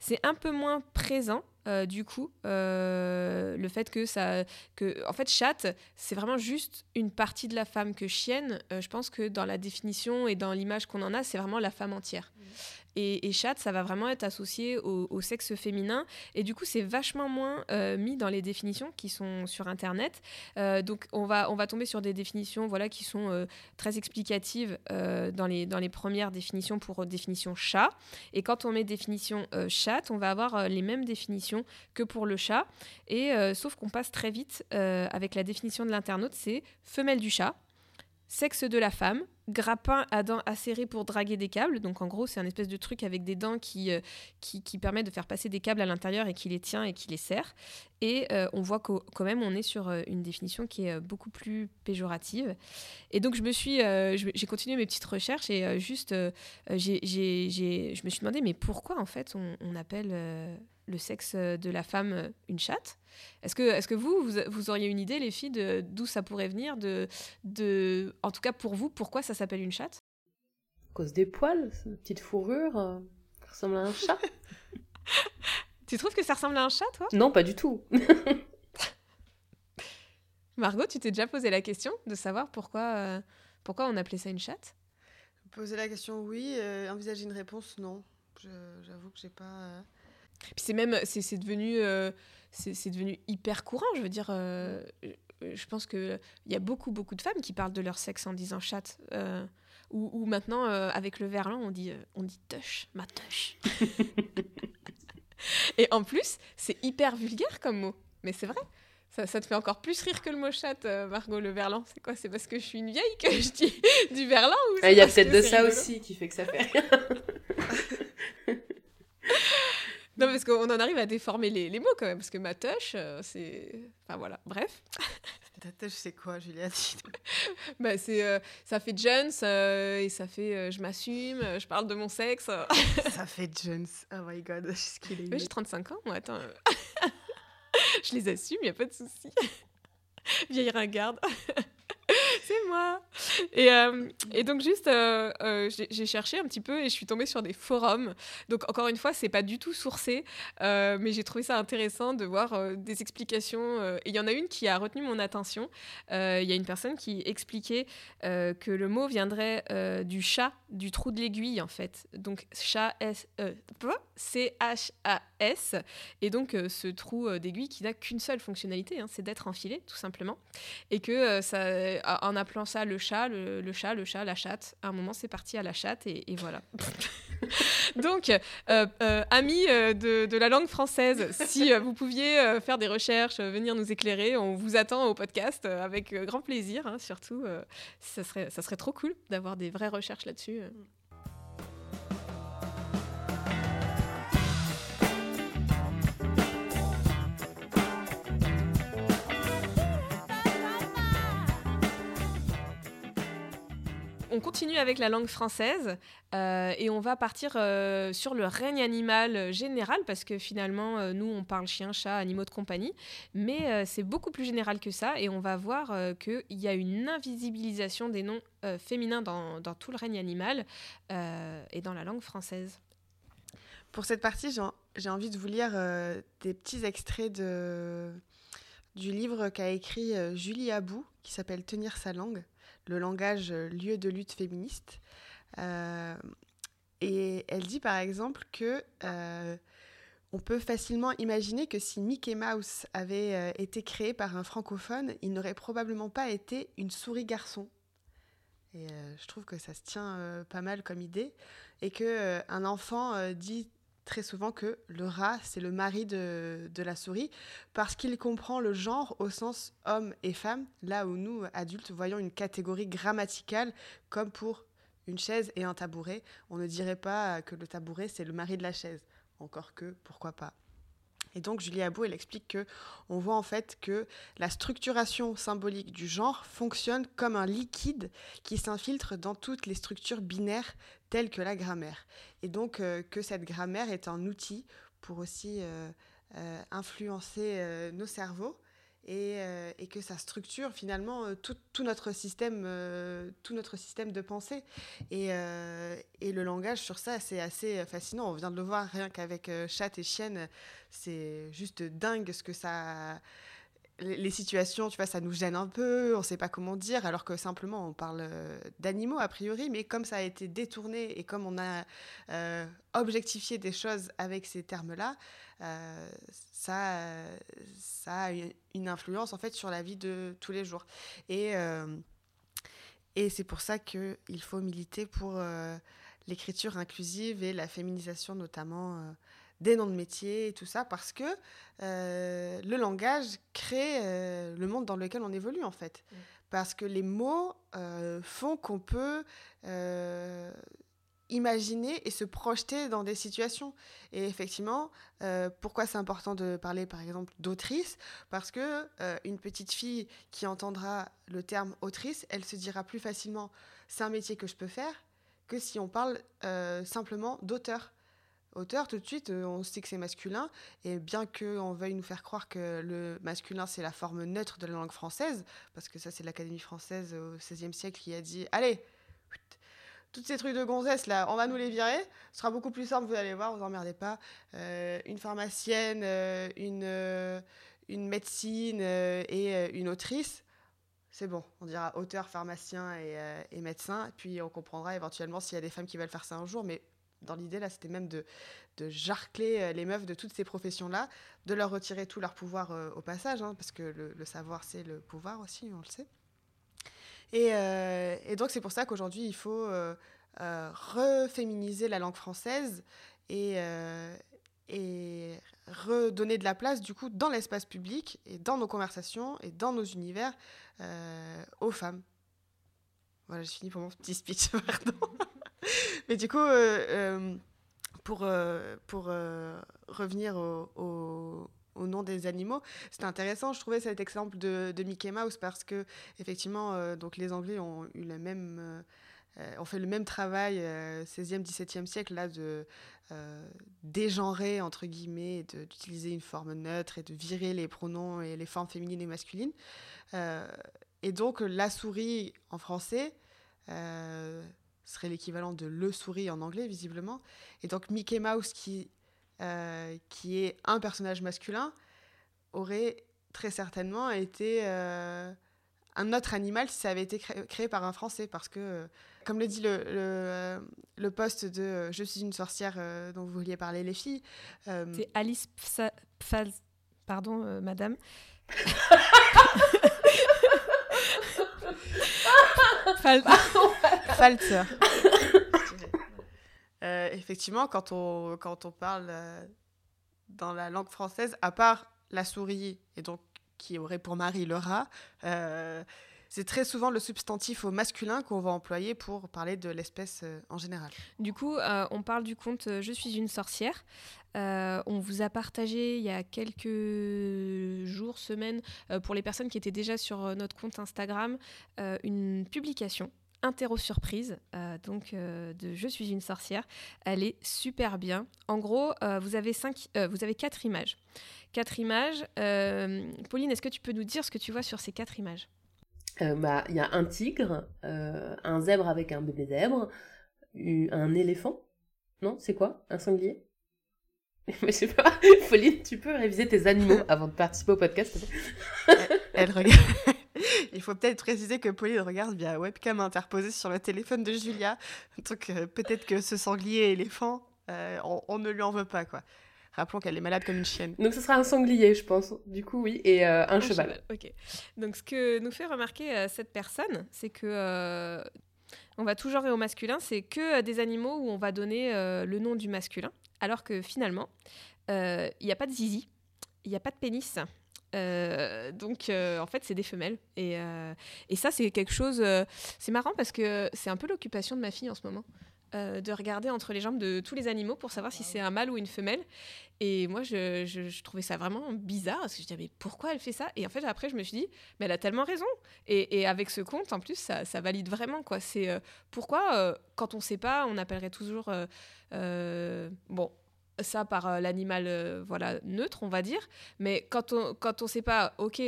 [0.00, 1.44] c'est un peu moins présent.
[1.86, 4.44] Du coup, le fait que ça,
[4.76, 8.58] que en fait, chatte, c'est vraiment juste une partie de la femme que chienne.
[8.70, 11.70] je pense que dans la définition et dans l'image qu'on en a, c'est vraiment la
[11.70, 12.32] femme entière.
[12.96, 16.06] Et, et, chat, ça va vraiment être associé au, sexe féminin.
[16.34, 20.20] Et du coup, c'est vachement moins euh, mis dans les définitions qui sont sur Internet.
[20.56, 23.98] Euh, donc, on va, on va tomber sur des définitions voilà, qui sont euh, très
[23.98, 27.90] explicatives dans, les, dans les premières définitions pour définition chat.
[28.32, 32.36] Et quand on met définition chat, on va avoir les mêmes définitions que pour le
[32.36, 32.66] chat.
[33.08, 37.54] Et sauf qu'on passe très vite avec la définition de l'internaute, c'est femelle du chat,
[38.30, 41.80] sexe de la femme, grappin à dents acérées pour draguer des câbles.
[41.80, 44.00] Donc en gros, c'est un espèce de truc avec des dents qui, euh,
[44.40, 47.08] qui, permet de faire passer des câbles à l'intérieur et qui les tient et qui
[47.08, 47.56] les serre.
[48.00, 51.00] Et euh, on voit qu'au quand même, on est sur euh, une définition qui est
[51.00, 52.54] beaucoup plus péjorative.
[53.10, 56.14] Et donc je me suis, j'ai continué mes petites recherches et juste,
[56.70, 60.14] j'ai, je me suis demandé, mais pourquoi en fait on appelle
[60.90, 63.00] le sexe de la femme une chatte
[63.42, 66.76] est-ce que, est que vous, vous, auriez une idée, les filles, d'où ça pourrait venir
[66.76, 67.08] de,
[67.44, 70.04] de, En tout cas, pour vous, pourquoi ça s'appelle une chatte?
[70.90, 72.98] À cause des poils, une petite fourrure euh,
[73.42, 74.18] qui ressemble à un chat.
[75.86, 77.06] tu trouves que ça ressemble à un chat, toi?
[77.12, 77.82] Non, pas du tout.
[80.56, 83.20] Margot, tu t'es déjà posé la question de savoir pourquoi, euh,
[83.64, 84.74] pourquoi on appelait ça une chatte?
[85.52, 86.56] Poser la question, oui.
[86.58, 88.04] Euh, envisager une réponse, non.
[88.82, 89.84] J'avoue que j'ai pas.
[90.40, 91.78] Puis c'est même, c'est devenu
[92.50, 93.86] c'est devenu hyper courant.
[93.96, 94.82] Je veux dire, euh,
[95.40, 98.32] je pense qu'il y a beaucoup, beaucoup de femmes qui parlent de leur sexe en
[98.32, 98.98] disant chatte.
[99.12, 99.46] Euh,
[99.90, 103.58] ou, maintenant, euh, avec le verlan, on dit, on dit touch, ma touch.
[105.78, 107.96] Et en plus, c'est hyper vulgaire comme mot.
[108.22, 108.60] Mais c'est vrai.
[109.08, 111.82] Ça, ça, te fait encore plus rire que le mot chatte, Margot, le verlan.
[111.92, 113.82] C'est quoi C'est parce que je suis une vieille que je dis
[114.14, 116.84] du verlan Il y a peut-être de ça aussi qui fait que ça fait rire.
[120.20, 122.54] Non, parce qu'on en arrive à déformer les, les mots quand même, parce que ma
[122.54, 123.72] touche, euh, c'est.
[124.06, 124.82] Enfin voilà, bref.
[125.60, 126.68] Ta touche, c'est quoi, Julia
[127.80, 131.94] bah, c'est, euh, Ça fait Jones euh, et ça fait je m'assume, je parle de
[131.94, 132.50] mon sexe.
[133.10, 135.38] ça fait Jones, oh my god, ce qu'il est.
[135.38, 136.38] j'ai 35 ans, moi, attends.
[138.04, 139.30] je les assume, il n'y a pas de souci.
[140.50, 141.18] Vieille ringarde.
[142.50, 143.00] C'est moi.
[143.52, 144.08] Et, euh,
[144.44, 147.52] donc juste, euh, euh, j'ai cherché un petit peu et je suis tombée sur des
[147.52, 148.14] forums.
[148.48, 150.24] Donc encore une fois, c'est pas du tout sourcé,
[150.60, 153.80] mais j'ai trouvé ça intéressant de voir des explications.
[154.04, 155.70] et il y en a une qui a retenu mon attention.
[156.10, 157.86] Il y a une personne qui expliquait
[158.22, 159.64] que le mot viendrait
[160.04, 162.06] du chat, du trou de l'aiguille en fait.
[162.14, 163.26] Donc chat S,
[164.16, 165.74] C H A S.
[166.22, 169.96] Et donc ce trou d'aiguille qui n'a qu'une seule fonctionnalité, hein, c'est d'être enfilé tout
[169.96, 170.38] simplement.
[170.90, 171.60] Et que ça,
[172.22, 174.74] en appelant ça le chat, le, chat, le chat, la chatte.
[174.82, 176.62] À un moment, c'est parti à la chatte et, voilà.
[177.96, 183.40] Donc, euh, euh, amis euh, de, la langue française, si vous pouviez faire des recherches,
[183.40, 186.86] venir nous éclairer, on vous attend au podcast avec grand plaisir.
[186.86, 187.44] Hein, surtout,
[188.00, 190.60] ça, serait, ça serait trop cool d'avoir des vraies recherches là-dessus.
[204.30, 205.96] On continue avec la langue française
[206.34, 211.12] euh, et on va partir euh, sur le règne animal général parce que finalement, euh,
[211.12, 212.92] nous, on parle chien, chat, animaux de compagnie,
[213.34, 217.08] mais c'est beaucoup plus général que ça et on va voir qu'il y a une
[217.08, 218.40] invisibilisation des noms
[218.78, 220.64] féminins dans, tout le règne animal
[221.10, 222.80] et dans la langue française.
[223.92, 224.56] Pour cette partie,
[224.96, 225.72] j'ai envie de vous lire
[226.40, 228.10] des petits extraits de,
[228.94, 232.42] du livre qu'a écrit Julie Abou qui s'appelle Tenir sa langue
[232.86, 235.00] le langage euh, lieu de lutte féministe.
[235.58, 236.16] Euh,
[237.00, 239.56] et elle dit par exemple que euh,
[240.32, 245.32] on peut facilement imaginer que si Mickey Mouse avait été créé par un francophone, il
[245.32, 247.68] n'aurait probablement pas été une souris garçon.
[248.74, 248.86] Et
[249.20, 251.34] je trouve que ça se tient pas mal comme idée.
[251.82, 253.68] Et que un enfant dit
[254.10, 257.30] très souvent que le rat, c'est le mari de, de la souris,
[257.74, 262.18] parce qu'il comprend le genre au sens homme et femme, là où nous, adultes, voyons
[262.18, 263.72] une catégorie grammaticale
[264.08, 264.64] comme pour
[265.06, 266.24] une chaise et un tabouret.
[266.50, 269.06] On ne dirait pas que le tabouret, c'est le mari de la chaise.
[269.38, 270.54] Encore que, pourquoi pas.
[271.34, 272.66] Et donc Julie Abou, elle explique que
[273.08, 274.06] on voit en fait que
[274.38, 278.10] la structuration symbolique du genre fonctionne comme un liquide
[278.42, 280.74] qui s'infiltre dans toutes les structures binaires
[281.08, 282.06] telles que la grammaire.
[282.42, 284.64] Et donc euh, que cette grammaire est un outil
[285.00, 285.90] pour aussi euh,
[286.36, 288.58] euh, influencer nos cerveaux
[289.08, 294.20] euh, et, que ça structure finalement euh, tout, notre système, euh, tout notre système de
[294.20, 294.62] pensée.
[295.10, 295.30] Et,
[296.20, 298.30] et le langage sur ça, c'est assez fascinant.
[298.30, 300.48] On vient de le voir rien qu'avec chat et chienne,
[300.90, 303.20] c'est juste dingue ce que ça
[304.00, 307.06] les situations, tu vois, ça nous gêne un peu, on ne sait pas comment dire,
[307.06, 308.28] alors que simplement on parle
[308.78, 311.84] d'animaux a priori, mais comme ça a été détourné et comme on a
[312.94, 315.16] objectifié des choses avec ces termes-là,
[315.62, 316.10] euh,
[316.42, 317.06] ça,
[318.06, 318.32] a
[318.74, 320.86] une influence en fait sur la vie de tous les jours.
[321.28, 321.96] Et, euh,
[323.14, 325.76] et c'est pour ça qu'il faut militer pour euh,
[326.26, 329.14] l'écriture inclusive et la féminisation notamment
[329.60, 331.24] des noms de métiers et tout ça, parce que
[331.80, 336.04] le langage crée le monde dans lequel on évolue en fait.
[336.10, 336.16] Mm.
[336.50, 337.54] Parce que les mots
[338.22, 339.24] font qu'on peut
[341.30, 343.72] imaginer et se projeter dans des situations.
[344.12, 344.90] Et effectivement,
[345.22, 347.96] euh, pourquoi c'est important de parler par exemple d'autrice?
[348.30, 352.98] Parce que euh, une petite fille qui entendra le terme autrice, elle se dira plus
[352.98, 353.50] facilement
[353.88, 354.92] c'est un métier que je peux faire
[355.48, 357.92] que si on parle euh, simplement d'auteur.
[358.56, 360.50] Auteur, tout de suite, on sait que c'est masculin,
[360.84, 364.66] et bien qu'on veuille nous faire croire que le masculin, c'est la forme neutre de
[364.66, 368.48] la langue française, parce que ça, c'est l'Académie française au XVIe siècle qui a dit
[368.50, 368.82] Allez,
[370.12, 371.98] toutes ces trucs de gonzesse là, on va nous les virer.
[372.32, 374.18] Ce sera beaucoup plus simple, vous allez voir, vous emmerdez pas.
[374.54, 377.40] Euh, une pharmacienne, euh, une, euh,
[377.88, 380.42] une médecine et une autrice,
[381.10, 381.44] c'est bon.
[381.60, 384.12] On dira auteur, pharmacien et, et, médecin.
[384.16, 386.64] Puis on comprendra éventuellement s'il y a des femmes qui veulent faire ça un jour.
[386.64, 386.82] Mais
[387.22, 388.24] dans l'idée là, c'était même de,
[388.88, 391.10] jarcler les meufs de toutes ces professions là,
[391.44, 395.00] de leur retirer tout leur pouvoir au passage, hein, parce que le, savoir c'est le
[395.00, 396.06] pouvoir aussi, on le sait.
[397.34, 399.94] Euh, et, donc c'est pour ça qu'aujourd'hui, il faut euh,
[400.40, 402.82] euh, reféminiser la langue française
[403.28, 403.56] et,
[404.68, 405.34] et
[405.68, 409.72] redonner de la place, du coup, dans l'espace public et dans nos conversations et dans
[409.72, 410.32] nos univers
[411.60, 412.02] aux femmes.
[413.28, 414.98] Voilà, j'ai fini pour mon petit speech, pardon.
[416.08, 416.38] Mais du coup,
[418.04, 418.26] pour,
[418.86, 419.04] pour
[419.88, 422.62] revenir au au nom des animaux.
[422.90, 425.84] C'était intéressant, je trouvais cet exemple de, Mickey Mouse parce que
[426.18, 428.82] effectivement, euh, donc les Anglais ont eu la même, euh,
[429.38, 432.66] euh, ont fait le même travail 16e, 17e siècle là de
[433.82, 438.68] dégenrer entre guillemets, d'utiliser une forme neutre et de virer les pronoms et les formes
[438.68, 439.52] féminines et masculines.
[441.02, 443.12] et donc la souris en français
[444.90, 447.20] serait l'équivalent de le souris en anglais visiblement.
[447.62, 448.90] Et donc Mickey Mouse qui
[449.40, 451.72] euh, qui est un personnage masculin,
[452.52, 452.96] aurait
[453.32, 455.32] très certainement été euh,
[455.96, 457.18] un autre animal si ça avait été
[457.48, 458.26] créé, par un Français.
[458.26, 458.86] Parce que,
[459.24, 460.68] comme le dit le, le,
[460.98, 462.74] le poste de Je suis une sorcière
[463.14, 464.22] dont vous vouliez parler, les filles.
[464.66, 465.48] C'est Alice
[466.18, 466.60] Pfaz.
[467.06, 467.96] Pardon, madame.
[474.20, 474.64] Falter.
[476.82, 479.46] Euh, effectivement, quand on, quand on parle euh,
[480.30, 483.20] dans la langue française, à part la souris, et donc
[483.58, 484.88] qui aurait pour mari le rat,
[485.24, 485.84] euh,
[486.30, 490.56] c'est très souvent le substantif au masculin qu'on va employer pour parler de l'espèce en
[490.56, 490.90] général.
[491.18, 491.58] Du coup,
[491.90, 493.84] on parle du conte Je suis une sorcière.
[494.34, 498.62] on vous a partagé il y a quelques jours, semaines,
[499.02, 501.36] pour les personnes qui étaient déjà sur notre compte Instagram,
[502.02, 503.10] une publication
[503.42, 506.66] interro surprise, euh, donc euh, de Je suis une sorcière.
[507.04, 508.26] Elle est super bien.
[508.48, 510.96] En gros, euh, vous avez cinq, vous avez quatre images.
[511.52, 512.24] Quatre images.
[513.28, 515.48] Pauline, est-ce que tu peux nous dire ce que tu vois sur ces quatre images?
[516.20, 519.88] Bah, il y a un tigre, un zèbre avec un bébé zèbre,
[520.54, 521.60] un éléphant.
[522.22, 522.84] Non, c'est quoi?
[522.90, 523.42] Un sanglier?
[524.62, 525.12] Mais je sais pas,
[525.48, 528.18] Pauline, tu peux réviser tes animaux avant de participer au podcast
[529.40, 529.80] elle regarde,
[530.72, 534.78] Il faut peut-être préciser que Pauline regarde via webcam interposée sur le téléphone de Julia.
[535.28, 539.22] Donc euh, peut-être que ce sanglier éléphant, euh, on, ne lui en veut pas, quoi.
[539.72, 540.94] Rappelons qu'elle est malade comme une chienne.
[540.98, 542.34] Donc ce sera un sanglier, je pense.
[542.46, 544.02] Du coup, oui, et euh, un, cheval.
[544.10, 544.32] Ok.
[544.76, 548.20] Donc ce que nous fait remarquer cette personne, c'est que
[548.98, 552.38] on va toujours et au masculin, c'est que des animaux où on va donner le
[552.40, 554.28] nom du masculin alors que finalement,
[554.88, 556.08] il n'y a pas de zizi,
[556.64, 557.38] il n'y a pas de pénis.
[557.92, 560.56] Donc en fait c'est des femelles et,
[561.28, 562.24] et ça c'est quelque chose
[562.78, 565.24] c'est marrant parce que c'est un peu l'occupation de ma fille en ce moment
[565.76, 568.50] euh, de regarder entre les jambes de tous les animaux pour savoir si c'est un
[568.50, 569.20] mâle ou une femelle.
[569.78, 573.30] Et moi, je, trouvais ça vraiment bizarre parce que je disais, mais pourquoi elle fait
[573.30, 573.46] ça?
[573.54, 574.46] Et en fait, après, je me suis dit,
[574.78, 575.44] mais elle a tellement raison.
[575.86, 578.24] Et, avec ce compte, en plus, ça, valide vraiment.
[578.24, 578.40] quoi.
[578.40, 578.80] C'est euh,
[579.12, 581.48] pourquoi, euh, quand on ne sait pas, on appellerait toujours.
[582.10, 583.30] bon,
[583.82, 586.40] ça par l'animal voilà neutre, on va dire.
[586.78, 588.62] Mais quand on quand on sait pas, ok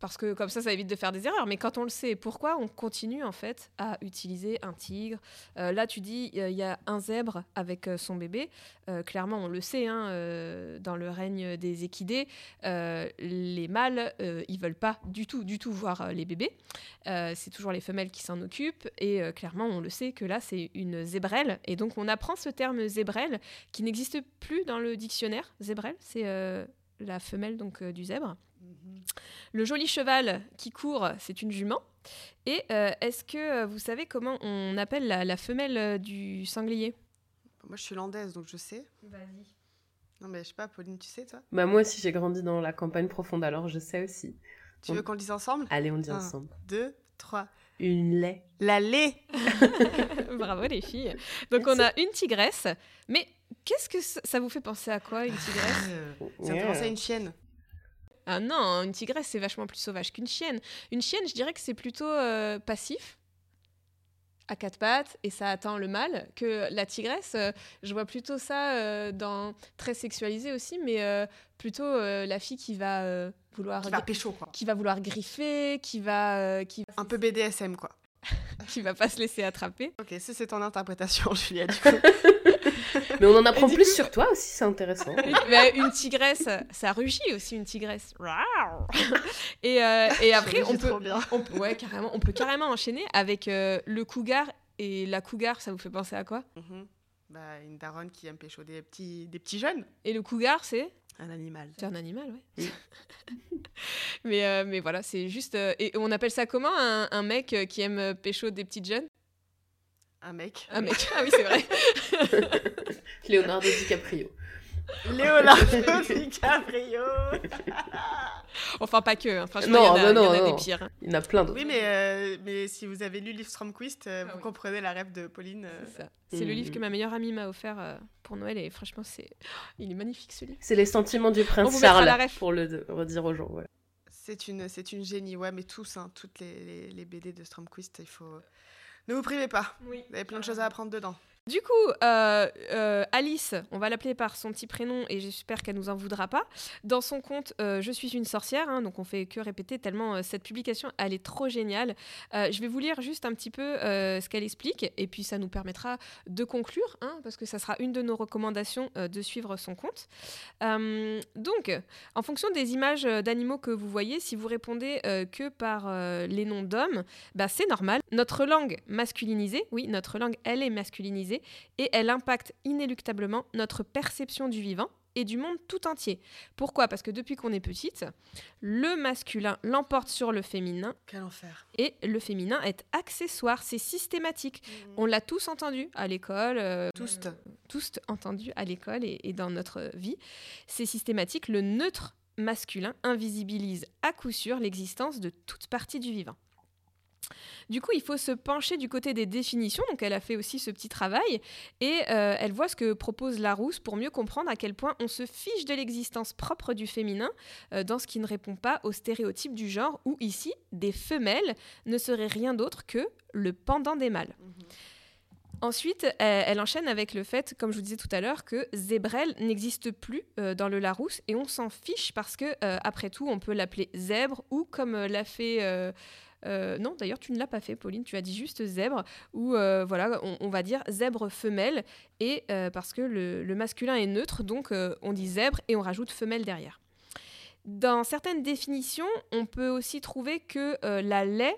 [0.00, 1.46] parce que comme ça, ça évite de faire des erreurs.
[1.46, 5.18] Mais quand on le sait, pourquoi on continue en fait à utiliser un tigre?
[5.58, 8.50] Euh, Là, tu dis, il y a un zèbre avec euh, son bébé.
[8.88, 10.08] Euh, clairement, on le sait, hein,
[10.80, 12.26] dans le règne des équidés,
[12.62, 14.12] les mâles,
[14.48, 16.50] ils veulent pas du tout, du tout voir les bébés.
[17.04, 18.88] c'est toujours les femelles qui s'en occupent.
[18.98, 21.60] Et clairement, on le sait que là, c'est une zébrelle.
[21.66, 23.40] Et donc, on apprend ce terme zébrelle
[23.72, 25.52] qui n'existe plus dans le dictionnaire.
[25.60, 26.24] Zébrelle, c'est
[27.00, 28.36] la femelle donc du zèbre.
[29.52, 31.82] Le joli cheval qui court, c'est une jument.
[32.46, 36.94] Et euh, est-ce que vous savez comment on appelle la, femelle euh, du sanglier?
[37.66, 38.86] Moi, je suis landaise, donc je sais.
[39.02, 39.46] Vas-y.
[40.20, 41.40] Non, mais je sais pas, Pauline, tu sais, toi?
[41.52, 44.36] Bah, moi aussi, j'ai grandi dans la campagne profonde, alors je sais aussi.
[44.82, 45.66] Tu veux qu'on le dise ensemble?
[45.70, 46.48] Allez, on le dit ensemble.
[46.66, 47.48] Deux, trois.
[47.78, 48.44] Une lait.
[48.60, 49.14] La lait
[50.38, 51.16] Bravo, les filles.
[51.50, 52.66] Donc, on a une tigresse.
[53.08, 53.26] Mais
[53.64, 55.90] qu'est-ce que ça, vous fait penser à quoi, une tigresse?
[56.42, 57.32] Ça me fait penser à une chienne.
[58.26, 60.60] Ah non, une tigresse, c'est vachement plus sauvage qu'une chienne.
[60.92, 63.18] Une chienne, je dirais que c'est plutôt euh, passif,
[64.48, 67.52] à quatre pattes, et ça attend le mâle, que la tigresse, euh,
[67.82, 73.30] je vois plutôt ça euh, dans très sexualisé aussi, mais plutôt la fille qui va
[73.52, 73.82] vouloir...
[73.82, 74.48] Qui va pécho, quoi.
[74.52, 76.64] Qui va vouloir griffer, qui va...
[76.64, 76.84] qui...
[76.96, 77.90] Un peu BDSM, quoi.
[78.68, 79.92] qui va pas se laisser attraper.
[80.00, 81.88] Ok, ça c'est ton interprétation, Julia, du coup.
[83.20, 85.14] Mais on en apprend plus sur toi aussi, c'est intéressant.
[85.74, 88.14] une tigresse, ça rugit aussi une tigresse.
[89.62, 90.90] et, euh, et après, on peut,
[91.30, 95.60] on, ouais, carrément, on peut carrément enchaîner avec euh, le cougar et la cougar.
[95.60, 96.42] Ça vous fait penser à quoi?
[96.56, 96.86] Mhm.
[97.28, 99.84] bah, Une daronne qui aime pécho des petits, des petits jeunes.
[100.04, 100.90] Et le cougar, c'est?
[101.20, 101.68] Un animal.
[101.78, 102.68] C'est un animal, oui.
[104.24, 105.54] mais, euh, mais voilà, c'est juste.
[105.54, 109.06] et on appelle ça comment un, un mec qui aime pécho des petites jeunes?
[110.22, 110.68] Un mec.
[110.70, 111.64] Un mec, ah oui, c'est vrai.
[113.28, 114.30] Leonardo DiCaprio.
[115.10, 117.02] Leonardo DiCaprio.
[118.80, 119.28] enfin, pas que.
[119.28, 119.46] Hein.
[119.46, 120.82] Franchement, il y en a, non, non, des pires.
[120.82, 120.90] Hein.
[121.02, 121.58] Il y en a plein d'autres.
[121.58, 124.92] Oui, mais, euh, mais si vous avez lu Liv Stromquist, euh, ah vous comprenez la
[124.92, 125.66] rêve de Pauline.
[125.66, 125.82] Euh.
[125.86, 126.08] C'est ça.
[126.32, 129.30] C'est le livre que ma meilleure amie m'a offert pour Noël et franchement, c'est...
[129.80, 130.58] il est magnifique ce livre.
[130.60, 133.48] C'est Les sentiments du prince Charles, pour le redire aux gens.
[133.50, 133.66] Voilà.
[134.10, 137.42] C'est une, c'est une génie, ouais, mais tous, hein, toutes les, les, les BD de
[137.42, 138.40] Stromquist, il faut
[139.10, 139.74] ne vous privez pas.
[139.86, 140.04] Oui.
[140.08, 141.16] Vous avez plein de choses à apprendre dedans.
[141.46, 145.74] Du coup, euh, euh, Alice, on va l'appeler par son petit prénom et j'espère qu'elle
[145.74, 146.44] nous en voudra pas.
[146.84, 150.22] Dans son compte, euh, je suis une sorcière, hein, donc on fait que répéter tellement
[150.22, 151.96] cette publication, elle est trop géniale.
[152.32, 155.48] je vais vous lire juste un petit peu ce qu'elle explique et puis ça nous
[155.48, 159.74] permettra de conclure, hein, parce que ça sera une de nos recommandations de suivre son
[159.74, 160.08] compte.
[160.60, 161.80] donc,
[162.14, 165.00] en fonction des images d'animaux que vous voyez, si vous répondez
[165.32, 165.90] que par
[166.26, 167.02] les noms d'hommes,
[167.34, 168.02] bah, c'est normal.
[168.12, 171.29] Notre langue masculinisée, oui, notre langue, elle est masculinisée
[171.78, 176.20] et elle impacte inéluctablement notre perception du vivant et du monde tout entier.
[176.56, 176.88] Pourquoi?
[176.88, 178.04] Parce que depuis qu'on est petite,
[178.60, 180.94] le masculin l'emporte sur le féminin.
[181.06, 181.66] Quel enfer.
[181.78, 184.62] Et le féminin est accessoire, c'est systématique.
[184.62, 184.92] Mmh.
[184.98, 186.58] On l'a tous entendu à l'école.
[186.58, 187.18] Euh, tous.
[187.68, 190.16] tous entendu à l'école et, et dans notre vie.
[190.66, 191.48] C'est systématique.
[191.48, 196.36] Le neutre masculin invisibilise à coup sûr l'existence de toute partie du vivant.
[197.68, 199.84] Du coup, il faut se pencher du côté des définitions.
[199.90, 201.40] Donc, elle a fait aussi ce petit travail
[201.80, 205.08] et euh, elle voit ce que propose Larousse pour mieux comprendre à quel point on
[205.08, 207.30] se fiche de l'existence propre du féminin
[207.72, 211.54] euh, dans ce qui ne répond pas aux stéréotypes du genre, où ici, des femelles
[211.86, 214.34] ne seraient rien d'autre que le pendant des mâles.
[214.40, 214.66] Mhm.
[215.62, 219.34] Ensuite, elle, enchaîne avec le fait, comme je vous disais tout à l'heure, que zébrelle
[219.38, 223.38] n'existe plus euh, dans le Larousse et on s'en fiche parce que, après tout, on
[223.38, 225.92] peut l'appeler zèbre ou comme l'a fait
[226.46, 228.04] euh, non, d'ailleurs, tu ne l'as pas fait, Pauline.
[228.04, 231.84] Tu as dit juste zèbre, ou euh, voilà, on, va dire zèbre femelle,
[232.18, 234.72] et euh, parce que le, masculin est neutre, donc
[235.02, 236.80] on dit zèbre et on rajoute femelle derrière.
[237.66, 241.56] Dans certaines définitions, on peut aussi trouver que la lait,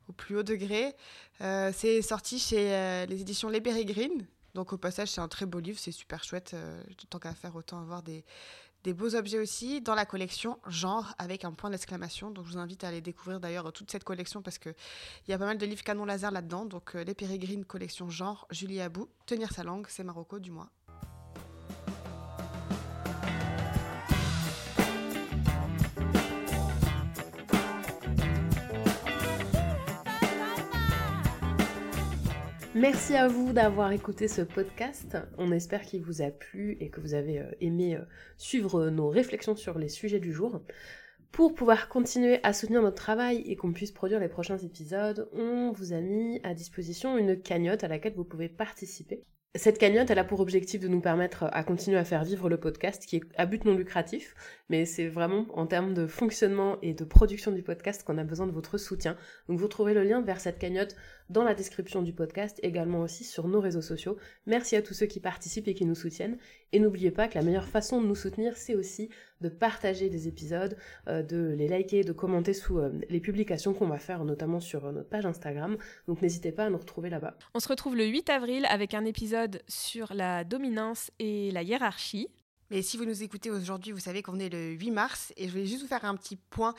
[0.08, 0.94] au plus haut degré.
[1.40, 4.26] C'est sorti chez les éditions Les Pérégrines.
[4.54, 6.56] Donc au passage, c'est un très beau livre, c'est super chouette.
[7.08, 8.24] tant qu'à faire, autant avoir des,
[8.82, 12.30] des beaux objets aussi dans la collection genre avec un point d'exclamation.
[12.30, 14.70] Donc je vous invite à aller découvrir d'ailleurs toute cette collection parce que
[15.26, 16.64] il y a pas mal de livres canon laser là-dedans.
[16.64, 20.70] Donc les Pérégrines collection genre Julie Abou, tenir sa langue, c'est Marocco du mois.
[32.80, 35.18] Merci à vous d'avoir écouté ce podcast.
[35.36, 38.00] On espère qu'il vous a plu et que vous avez euh, aimé euh,
[38.38, 40.62] suivre nos réflexions sur les sujets du jour.
[41.30, 45.72] Pour pouvoir continuer à soutenir notre travail et qu'on puisse produire les prochains épisodes, on
[45.72, 49.24] vous a mis à disposition une cagnotte à laquelle vous pouvez participer.
[49.56, 52.60] Cette cagnotte, elle a pour objectif de nous permettre à continuer à faire vivre le
[52.60, 54.36] podcast qui est à but non lucratif,
[54.68, 58.46] mais c'est vraiment en termes de fonctionnement et de production du podcast qu'on a besoin
[58.46, 59.16] de votre soutien.
[59.48, 60.94] Donc vous trouverez le lien vers cette cagnotte
[61.30, 64.18] dans la description du podcast, également aussi sur nos réseaux sociaux.
[64.46, 66.36] Merci à tous ceux qui participent et qui nous soutiennent.
[66.72, 69.08] Et n'oubliez pas que la meilleure façon de nous soutenir, c'est aussi
[69.40, 70.76] de partager des épisodes,
[71.08, 74.84] euh, de les liker, de commenter sous euh, les publications qu'on va faire, notamment sur
[74.84, 75.78] euh, notre page Instagram.
[76.08, 77.36] Donc n'hésitez pas à nous retrouver là-bas.
[77.54, 82.28] On se retrouve le 8 avril avec un épisode sur la dominance et la hiérarchie.
[82.70, 85.50] Mais si vous nous écoutez aujourd'hui, vous savez qu'on est le 8 mars et je
[85.50, 86.74] voulais juste vous faire un petit point.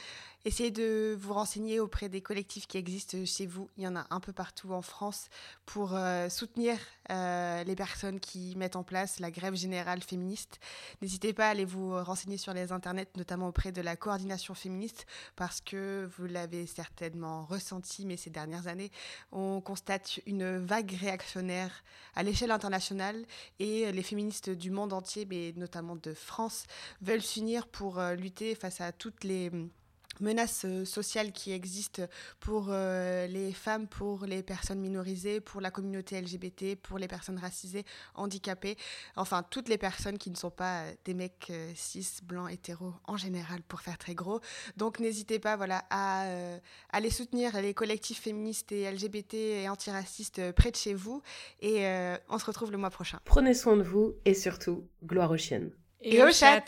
[0.45, 3.69] Essayez de vous renseigner auprès des collectifs qui existent chez vous.
[3.77, 5.27] Il y en a un peu partout en France
[5.65, 6.77] pour euh, soutenir
[7.12, 10.59] euh, les personnes qui mettent en place la grève générale féministe.
[11.01, 15.05] N'hésitez pas à aller vous renseigner sur les internets, notamment auprès de la coordination féministe,
[15.36, 18.91] parce que vous l'avez certainement ressenti, mais ces dernières années,
[19.32, 21.84] on constate une vague réactionnaire
[22.16, 23.26] à l'échelle internationale
[23.59, 26.66] et les féministes du monde entier, mais notamment de France,
[27.01, 29.51] veulent s'unir pour euh, lutter face à toutes les
[30.22, 32.03] menaces euh, sociales qui existent
[32.39, 37.38] pour euh, les femmes, pour les personnes minorisées, pour la communauté LGBT, pour les personnes
[37.38, 38.78] racisées, handicapées,
[39.15, 42.93] enfin toutes les personnes qui ne sont pas euh, des mecs euh, cis, blancs, hétéros
[43.05, 44.39] en général, pour faire très gros.
[44.78, 46.57] Donc n'hésitez pas voilà, à euh,
[46.91, 51.22] aller soutenir les collectifs féministes et LGBT et antiracistes près de chez vous.
[51.59, 53.19] Et euh, on se retrouve le mois prochain.
[53.26, 55.72] Prenez soin de vous et surtout, gloire aux chiennes.
[56.01, 56.63] Et au chat